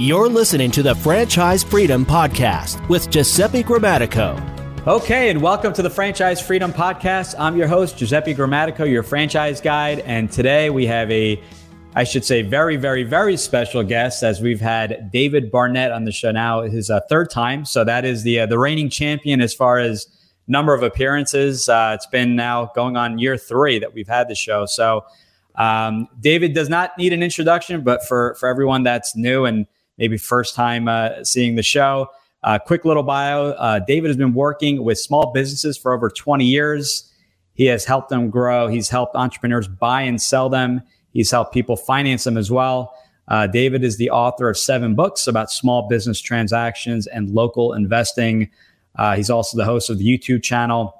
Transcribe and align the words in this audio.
You're 0.00 0.28
listening 0.28 0.70
to 0.70 0.82
the 0.84 0.94
Franchise 0.94 1.64
Freedom 1.64 2.06
Podcast 2.06 2.88
with 2.88 3.10
Giuseppe 3.10 3.64
Grammatico. 3.64 4.86
Okay, 4.86 5.28
and 5.28 5.42
welcome 5.42 5.72
to 5.72 5.82
the 5.82 5.90
Franchise 5.90 6.40
Freedom 6.40 6.72
Podcast. 6.72 7.34
I'm 7.36 7.56
your 7.56 7.66
host, 7.66 7.98
Giuseppe 7.98 8.32
Grammatico, 8.32 8.88
your 8.88 9.02
franchise 9.02 9.60
guide. 9.60 9.98
And 10.06 10.30
today 10.30 10.70
we 10.70 10.86
have 10.86 11.10
a, 11.10 11.42
I 11.96 12.04
should 12.04 12.24
say, 12.24 12.42
very, 12.42 12.76
very, 12.76 13.02
very 13.02 13.36
special 13.36 13.82
guest 13.82 14.22
as 14.22 14.40
we've 14.40 14.60
had 14.60 15.10
David 15.10 15.50
Barnett 15.50 15.90
on 15.90 16.04
the 16.04 16.12
show 16.12 16.30
now, 16.30 16.62
his 16.62 16.90
uh, 16.90 17.00
third 17.08 17.28
time. 17.28 17.64
So 17.64 17.82
that 17.82 18.04
is 18.04 18.22
the, 18.22 18.38
uh, 18.38 18.46
the 18.46 18.56
reigning 18.56 18.90
champion 18.90 19.40
as 19.40 19.52
far 19.52 19.80
as 19.80 20.06
number 20.46 20.74
of 20.74 20.84
appearances. 20.84 21.68
Uh, 21.68 21.96
it's 21.96 22.06
been 22.06 22.36
now 22.36 22.70
going 22.72 22.96
on 22.96 23.18
year 23.18 23.36
three 23.36 23.80
that 23.80 23.94
we've 23.94 24.06
had 24.06 24.28
the 24.28 24.36
show. 24.36 24.64
So 24.64 25.06
um, 25.56 26.06
David 26.20 26.54
does 26.54 26.68
not 26.68 26.96
need 26.96 27.12
an 27.12 27.24
introduction, 27.24 27.82
but 27.82 28.06
for, 28.06 28.36
for 28.38 28.48
everyone 28.48 28.84
that's 28.84 29.16
new 29.16 29.44
and 29.44 29.66
maybe 29.98 30.16
first 30.16 30.54
time 30.54 30.88
uh, 30.88 31.24
seeing 31.24 31.56
the 31.56 31.62
show. 31.62 32.08
Uh, 32.42 32.58
quick 32.58 32.84
little 32.84 33.02
bio 33.02 33.50
uh, 33.50 33.80
David 33.80 34.08
has 34.08 34.16
been 34.16 34.32
working 34.32 34.84
with 34.84 34.98
small 34.98 35.32
businesses 35.32 35.76
for 35.76 35.92
over 35.92 36.08
20 36.08 36.44
years. 36.44 37.12
He 37.54 37.66
has 37.66 37.84
helped 37.84 38.08
them 38.08 38.30
grow, 38.30 38.68
he's 38.68 38.88
helped 38.88 39.16
entrepreneurs 39.16 39.66
buy 39.66 40.02
and 40.02 40.22
sell 40.22 40.48
them, 40.48 40.82
he's 41.10 41.30
helped 41.30 41.52
people 41.52 41.76
finance 41.76 42.24
them 42.24 42.36
as 42.36 42.50
well. 42.50 42.94
Uh, 43.26 43.46
David 43.46 43.84
is 43.84 43.98
the 43.98 44.10
author 44.10 44.48
of 44.48 44.56
seven 44.56 44.94
books 44.94 45.26
about 45.26 45.50
small 45.50 45.88
business 45.88 46.20
transactions 46.20 47.06
and 47.06 47.30
local 47.30 47.74
investing. 47.74 48.50
Uh, 48.96 49.16
he's 49.16 49.28
also 49.28 49.56
the 49.56 49.64
host 49.64 49.90
of 49.90 49.98
the 49.98 50.04
YouTube 50.04 50.42
channel 50.42 50.94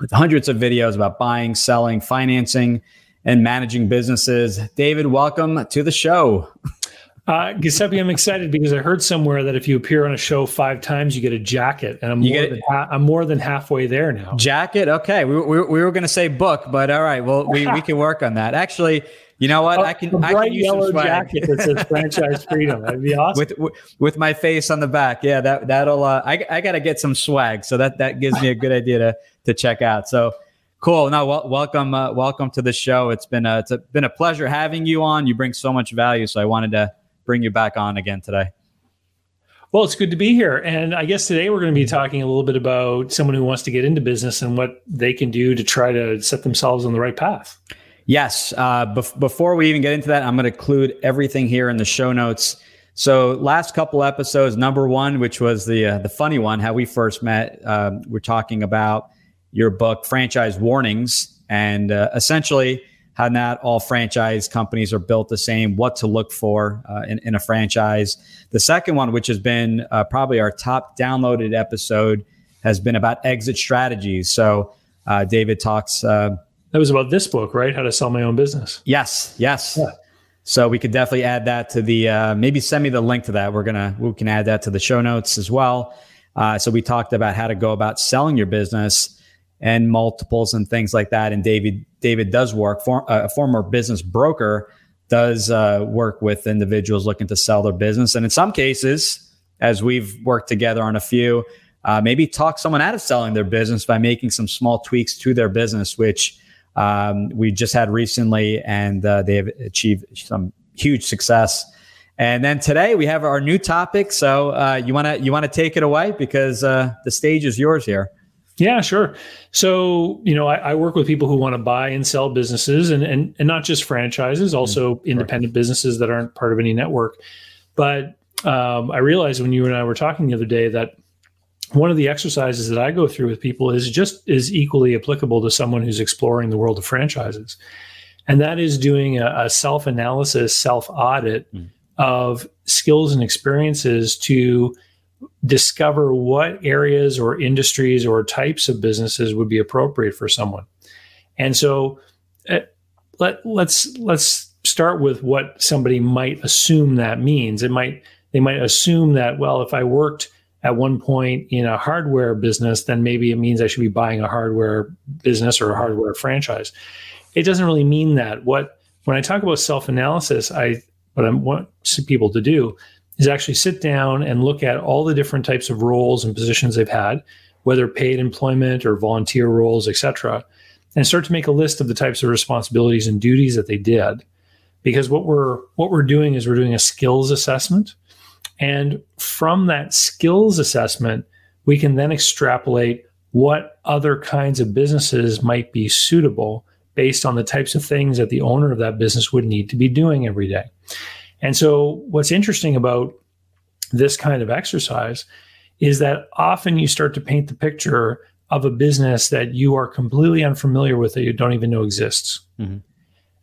with 0.00 0.10
hundreds 0.10 0.48
of 0.48 0.56
videos 0.56 0.94
about 0.94 1.18
buying, 1.18 1.54
selling, 1.54 2.00
financing, 2.00 2.82
and 3.24 3.42
managing 3.42 3.88
businesses. 3.88 4.58
David, 4.74 5.06
welcome 5.06 5.64
to 5.66 5.82
the 5.82 5.92
show. 5.92 6.48
Uh, 7.24 7.52
Giuseppe, 7.52 7.98
I'm 7.98 8.10
excited 8.10 8.50
because 8.50 8.72
I 8.72 8.78
heard 8.78 9.00
somewhere 9.00 9.44
that 9.44 9.54
if 9.54 9.68
you 9.68 9.76
appear 9.76 10.06
on 10.06 10.12
a 10.12 10.16
show 10.16 10.44
five 10.44 10.80
times, 10.80 11.14
you 11.14 11.22
get 11.22 11.32
a 11.32 11.38
jacket, 11.38 12.00
and 12.02 12.10
I'm 12.10 12.18
more, 12.18 12.46
than, 12.48 12.60
ha- 12.68 12.88
I'm 12.90 13.02
more 13.02 13.24
than 13.24 13.38
halfway 13.38 13.86
there 13.86 14.10
now. 14.10 14.34
Jacket, 14.36 14.88
okay. 14.88 15.24
We, 15.24 15.40
we, 15.40 15.60
we 15.62 15.82
were 15.82 15.92
going 15.92 16.02
to 16.02 16.08
say 16.08 16.26
book, 16.26 16.64
but 16.72 16.90
all 16.90 17.02
right. 17.02 17.20
Well, 17.20 17.48
we, 17.48 17.64
we 17.68 17.80
can 17.80 17.96
work 17.96 18.24
on 18.24 18.34
that. 18.34 18.54
Actually, 18.54 19.04
you 19.38 19.46
know 19.46 19.62
what? 19.62 19.78
Oh, 19.78 19.82
I 19.82 19.92
can. 19.92 20.08
A 20.08 20.18
bright 20.18 20.36
I 20.36 20.44
can 20.46 20.52
use 20.52 20.64
yellow 20.64 20.90
some 20.90 21.02
jacket 21.02 21.46
that 21.46 21.60
says 21.62 21.82
"Franchise 21.84 22.44
Freedom." 22.50 22.82
That'd 22.82 23.02
be 23.02 23.14
awesome. 23.14 23.44
with 23.56 23.72
with 24.00 24.16
my 24.16 24.32
face 24.32 24.68
on 24.68 24.80
the 24.80 24.88
back. 24.88 25.22
Yeah, 25.22 25.40
that 25.40 25.68
that'll. 25.68 26.02
Uh, 26.02 26.22
I 26.24 26.44
I 26.50 26.60
got 26.60 26.72
to 26.72 26.80
get 26.80 26.98
some 26.98 27.14
swag, 27.14 27.64
so 27.64 27.76
that 27.76 27.98
that 27.98 28.20
gives 28.20 28.40
me 28.40 28.48
a 28.48 28.54
good 28.54 28.72
idea 28.72 28.98
to 28.98 29.16
to 29.46 29.54
check 29.54 29.80
out. 29.80 30.08
So 30.08 30.32
cool. 30.80 31.10
No, 31.10 31.26
wel- 31.26 31.48
welcome 31.48 31.94
uh, 31.94 32.12
welcome 32.12 32.50
to 32.50 32.62
the 32.62 32.72
show. 32.72 33.10
It's 33.10 33.26
been 33.26 33.46
a, 33.46 33.60
it's 33.60 33.70
a, 33.70 33.78
been 33.78 34.04
a 34.04 34.10
pleasure 34.10 34.46
having 34.46 34.86
you 34.86 35.02
on. 35.02 35.26
You 35.26 35.34
bring 35.34 35.52
so 35.52 35.72
much 35.72 35.92
value, 35.92 36.26
so 36.26 36.40
I 36.40 36.44
wanted 36.44 36.72
to 36.72 36.92
bring 37.24 37.42
you 37.42 37.50
back 37.50 37.76
on 37.76 37.96
again 37.96 38.20
today. 38.20 38.50
Well, 39.72 39.84
it's 39.84 39.94
good 39.94 40.10
to 40.10 40.16
be 40.16 40.34
here. 40.34 40.58
And 40.58 40.94
I 40.94 41.06
guess 41.06 41.26
today 41.26 41.48
we're 41.48 41.60
going 41.60 41.74
to 41.74 41.80
be 41.80 41.86
talking 41.86 42.20
a 42.20 42.26
little 42.26 42.42
bit 42.42 42.56
about 42.56 43.10
someone 43.10 43.34
who 43.34 43.42
wants 43.42 43.62
to 43.62 43.70
get 43.70 43.86
into 43.86 44.02
business 44.02 44.42
and 44.42 44.56
what 44.56 44.82
they 44.86 45.14
can 45.14 45.30
do 45.30 45.54
to 45.54 45.64
try 45.64 45.92
to 45.92 46.20
set 46.20 46.42
themselves 46.42 46.84
on 46.84 46.92
the 46.92 47.00
right 47.00 47.16
path. 47.16 47.58
Yes. 48.04 48.52
Uh, 48.54 48.86
bef- 48.94 49.18
before 49.18 49.54
we 49.56 49.70
even 49.70 49.80
get 49.80 49.94
into 49.94 50.08
that, 50.08 50.24
I'm 50.24 50.36
going 50.36 50.44
to 50.44 50.52
include 50.52 50.94
everything 51.02 51.48
here 51.48 51.70
in 51.70 51.78
the 51.78 51.86
show 51.86 52.12
notes. 52.12 52.62
So, 52.94 53.32
last 53.32 53.74
couple 53.74 54.04
episodes, 54.04 54.58
number 54.58 54.86
one, 54.86 55.18
which 55.18 55.40
was 55.40 55.64
the 55.64 55.86
uh, 55.86 55.98
the 55.98 56.10
funny 56.10 56.38
one, 56.38 56.60
how 56.60 56.74
we 56.74 56.84
first 56.84 57.22
met, 57.22 57.58
um, 57.66 58.02
we're 58.06 58.20
talking 58.20 58.62
about 58.62 59.08
your 59.50 59.70
book, 59.70 60.04
Franchise 60.04 60.58
Warnings, 60.58 61.40
and 61.48 61.90
uh, 61.90 62.10
essentially 62.14 62.82
how 63.14 63.28
not 63.28 63.60
all 63.60 63.80
franchise 63.80 64.48
companies 64.48 64.92
are 64.92 64.98
built 64.98 65.28
the 65.28 65.38
same, 65.38 65.76
what 65.76 65.96
to 65.96 66.06
look 66.06 66.32
for 66.32 66.82
uh, 66.88 67.02
in, 67.08 67.18
in, 67.24 67.34
a 67.34 67.40
franchise. 67.40 68.16
The 68.50 68.60
second 68.60 68.94
one, 68.94 69.12
which 69.12 69.26
has 69.26 69.38
been 69.38 69.86
uh, 69.90 70.04
probably 70.04 70.40
our 70.40 70.50
top 70.50 70.98
downloaded 70.98 71.54
episode, 71.54 72.24
has 72.62 72.80
been 72.80 72.96
about 72.96 73.24
exit 73.24 73.58
strategies. 73.58 74.30
So, 74.30 74.74
uh, 75.06 75.24
David 75.24 75.60
talks. 75.60 76.00
that 76.00 76.38
was 76.72 76.90
about 76.90 77.10
this 77.10 77.26
book, 77.26 77.54
right? 77.54 77.74
How 77.74 77.82
to 77.82 77.92
sell 77.92 78.08
my 78.08 78.22
own 78.22 78.36
business. 78.36 78.80
Yes, 78.84 79.34
yes. 79.38 79.76
Yeah. 79.78 79.90
So 80.44 80.68
we 80.68 80.78
could 80.78 80.90
definitely 80.90 81.24
add 81.24 81.44
that 81.44 81.70
to 81.70 81.82
the. 81.82 82.08
Uh, 82.08 82.34
maybe 82.34 82.60
send 82.60 82.82
me 82.82 82.90
the 82.90 83.00
link 83.00 83.24
to 83.24 83.32
that. 83.32 83.52
We're 83.52 83.62
gonna 83.62 83.94
we 83.98 84.12
can 84.12 84.28
add 84.28 84.46
that 84.46 84.62
to 84.62 84.70
the 84.70 84.80
show 84.80 85.00
notes 85.00 85.38
as 85.38 85.50
well. 85.50 85.96
Uh, 86.34 86.58
so 86.58 86.70
we 86.70 86.82
talked 86.82 87.12
about 87.12 87.36
how 87.36 87.46
to 87.46 87.54
go 87.54 87.72
about 87.72 88.00
selling 88.00 88.36
your 88.36 88.46
business 88.46 89.21
and 89.62 89.90
multiples 89.90 90.52
and 90.52 90.68
things 90.68 90.92
like 90.92 91.10
that. 91.10 91.32
And 91.32 91.42
David 91.42 91.86
David 92.00 92.30
does 92.30 92.52
work 92.54 92.82
for 92.82 93.10
uh, 93.10 93.24
a 93.24 93.28
former 93.28 93.62
business 93.62 94.02
broker 94.02 94.70
does 95.08 95.50
uh, 95.50 95.84
work 95.88 96.22
with 96.22 96.46
individuals 96.46 97.06
looking 97.06 97.26
to 97.26 97.36
sell 97.36 97.62
their 97.62 97.72
business, 97.72 98.14
and 98.14 98.24
in 98.24 98.30
some 98.30 98.52
cases, 98.52 99.30
as 99.60 99.82
we've 99.82 100.14
worked 100.24 100.48
together 100.48 100.82
on 100.82 100.96
a 100.96 101.00
few, 101.00 101.44
uh, 101.84 102.00
maybe 102.02 102.26
talk 102.26 102.58
someone 102.58 102.80
out 102.80 102.94
of 102.94 103.00
selling 103.00 103.34
their 103.34 103.44
business 103.44 103.84
by 103.84 103.98
making 103.98 104.30
some 104.30 104.48
small 104.48 104.78
tweaks 104.80 105.16
to 105.18 105.34
their 105.34 105.48
business, 105.48 105.98
which 105.98 106.38
um, 106.76 107.28
we 107.30 107.52
just 107.52 107.74
had 107.74 107.90
recently, 107.90 108.60
and 108.62 109.04
uh, 109.04 109.22
they 109.22 109.36
have 109.36 109.48
achieved 109.64 110.04
some 110.14 110.52
huge 110.74 111.04
success. 111.04 111.64
And 112.18 112.44
then 112.44 112.60
today 112.60 112.94
we 112.94 113.06
have 113.06 113.24
our 113.24 113.40
new 113.40 113.58
topic. 113.58 114.12
So 114.12 114.50
uh, 114.50 114.80
you 114.84 114.94
want 114.94 115.06
to 115.06 115.20
you 115.20 115.32
want 115.32 115.44
to 115.44 115.50
take 115.50 115.76
it 115.76 115.82
away 115.82 116.12
because 116.12 116.62
uh, 116.62 116.94
the 117.04 117.10
stage 117.10 117.44
is 117.44 117.58
yours 117.58 117.84
here. 117.84 118.10
Yeah, 118.58 118.80
sure. 118.80 119.14
So, 119.50 120.20
you 120.24 120.34
know, 120.34 120.46
I, 120.46 120.56
I 120.56 120.74
work 120.74 120.94
with 120.94 121.06
people 121.06 121.26
who 121.26 121.36
want 121.36 121.54
to 121.54 121.58
buy 121.58 121.88
and 121.88 122.06
sell 122.06 122.30
businesses 122.30 122.90
and, 122.90 123.02
and, 123.02 123.34
and 123.38 123.48
not 123.48 123.64
just 123.64 123.84
franchises, 123.84 124.54
also 124.54 124.96
mm-hmm. 124.96 125.08
independent 125.08 125.52
businesses 125.54 125.98
that 125.98 126.10
aren't 126.10 126.34
part 126.34 126.52
of 126.52 126.58
any 126.58 126.74
network. 126.74 127.16
But 127.76 128.18
um, 128.44 128.90
I 128.90 128.98
realized 128.98 129.40
when 129.40 129.52
you 129.52 129.64
and 129.64 129.74
I 129.74 129.84
were 129.84 129.94
talking 129.94 130.26
the 130.26 130.34
other 130.34 130.44
day 130.44 130.68
that 130.68 130.96
one 131.72 131.90
of 131.90 131.96
the 131.96 132.08
exercises 132.08 132.68
that 132.68 132.78
I 132.78 132.90
go 132.90 133.08
through 133.08 133.28
with 133.28 133.40
people 133.40 133.70
is 133.70 133.90
just 133.90 134.28
is 134.28 134.54
equally 134.54 134.94
applicable 134.94 135.40
to 135.42 135.50
someone 135.50 135.82
who's 135.82 136.00
exploring 136.00 136.50
the 136.50 136.58
world 136.58 136.78
of 136.78 136.84
franchises. 136.84 137.56
And 138.28 138.40
that 138.40 138.58
is 138.58 138.78
doing 138.78 139.18
a, 139.18 139.44
a 139.44 139.50
self 139.50 139.86
analysis, 139.86 140.56
self 140.56 140.88
audit 140.90 141.52
mm. 141.54 141.70
of 141.98 142.46
skills 142.64 143.14
and 143.14 143.22
experiences 143.22 144.18
to 144.18 144.74
discover 145.44 146.14
what 146.14 146.64
areas 146.64 147.18
or 147.18 147.40
industries 147.40 148.06
or 148.06 148.24
types 148.24 148.68
of 148.68 148.80
businesses 148.80 149.34
would 149.34 149.48
be 149.48 149.58
appropriate 149.58 150.14
for 150.14 150.28
someone. 150.28 150.64
And 151.38 151.56
so 151.56 152.00
uh, 152.48 152.60
let 153.18 153.44
let's 153.44 153.96
let's 153.98 154.52
start 154.64 155.00
with 155.00 155.22
what 155.22 155.60
somebody 155.60 156.00
might 156.00 156.42
assume 156.44 156.96
that 156.96 157.20
means. 157.20 157.62
It 157.62 157.70
might 157.70 158.02
they 158.32 158.40
might 158.40 158.62
assume 158.62 159.14
that 159.14 159.38
well 159.38 159.62
if 159.62 159.74
I 159.74 159.84
worked 159.84 160.30
at 160.62 160.76
one 160.76 161.00
point 161.00 161.48
in 161.50 161.66
a 161.66 161.76
hardware 161.76 162.34
business 162.36 162.84
then 162.84 163.02
maybe 163.02 163.32
it 163.32 163.36
means 163.36 163.60
I 163.60 163.66
should 163.66 163.80
be 163.80 163.88
buying 163.88 164.20
a 164.20 164.28
hardware 164.28 164.94
business 165.22 165.60
or 165.60 165.72
a 165.72 165.76
hardware 165.76 166.14
franchise. 166.14 166.72
It 167.34 167.42
doesn't 167.42 167.66
really 167.66 167.84
mean 167.84 168.14
that. 168.16 168.44
What 168.44 168.78
when 169.04 169.16
I 169.16 169.20
talk 169.20 169.42
about 169.42 169.58
self-analysis, 169.58 170.52
I 170.52 170.82
what 171.14 171.26
I 171.26 171.30
want 171.30 171.68
people 172.06 172.30
to 172.30 172.40
do 172.40 172.76
is 173.18 173.28
actually 173.28 173.54
sit 173.54 173.80
down 173.80 174.22
and 174.22 174.44
look 174.44 174.62
at 174.62 174.78
all 174.78 175.04
the 175.04 175.14
different 175.14 175.44
types 175.44 175.70
of 175.70 175.82
roles 175.82 176.24
and 176.24 176.34
positions 176.34 176.74
they've 176.74 176.88
had, 176.88 177.22
whether 177.64 177.86
paid 177.86 178.18
employment 178.18 178.84
or 178.84 178.96
volunteer 178.96 179.46
roles, 179.48 179.88
etc., 179.88 180.44
and 180.94 181.06
start 181.06 181.24
to 181.24 181.32
make 181.32 181.46
a 181.46 181.52
list 181.52 181.80
of 181.80 181.88
the 181.88 181.94
types 181.94 182.22
of 182.22 182.28
responsibilities 182.28 183.06
and 183.06 183.20
duties 183.20 183.54
that 183.56 183.66
they 183.66 183.78
did. 183.78 184.22
Because 184.82 185.08
what 185.08 185.24
we're 185.24 185.58
what 185.76 185.90
we're 185.90 186.02
doing 186.02 186.34
is 186.34 186.46
we're 186.46 186.54
doing 186.54 186.74
a 186.74 186.78
skills 186.78 187.30
assessment, 187.30 187.94
and 188.58 189.02
from 189.18 189.66
that 189.66 189.94
skills 189.94 190.58
assessment, 190.58 191.24
we 191.64 191.78
can 191.78 191.94
then 191.94 192.12
extrapolate 192.12 193.04
what 193.30 193.78
other 193.84 194.18
kinds 194.18 194.60
of 194.60 194.74
businesses 194.74 195.42
might 195.42 195.72
be 195.72 195.88
suitable 195.88 196.66
based 196.94 197.24
on 197.24 197.34
the 197.34 197.44
types 197.44 197.74
of 197.74 197.84
things 197.84 198.18
that 198.18 198.28
the 198.28 198.42
owner 198.42 198.70
of 198.70 198.78
that 198.78 198.98
business 198.98 199.32
would 199.32 199.44
need 199.44 199.70
to 199.70 199.76
be 199.76 199.88
doing 199.88 200.26
every 200.26 200.46
day. 200.46 200.64
And 201.42 201.56
so, 201.56 202.02
what's 202.08 202.32
interesting 202.32 202.76
about 202.76 203.12
this 203.90 204.16
kind 204.16 204.42
of 204.42 204.48
exercise 204.48 205.26
is 205.80 205.98
that 205.98 206.28
often 206.34 206.78
you 206.78 206.86
start 206.86 207.12
to 207.14 207.20
paint 207.20 207.48
the 207.48 207.54
picture 207.54 208.20
of 208.50 208.64
a 208.64 208.70
business 208.70 209.28
that 209.30 209.54
you 209.54 209.74
are 209.74 209.86
completely 209.86 210.44
unfamiliar 210.44 210.96
with 210.96 211.14
that 211.14 211.22
you 211.22 211.32
don't 211.32 211.52
even 211.52 211.70
know 211.70 211.82
exists. 211.82 212.40
Mm-hmm. 212.58 212.78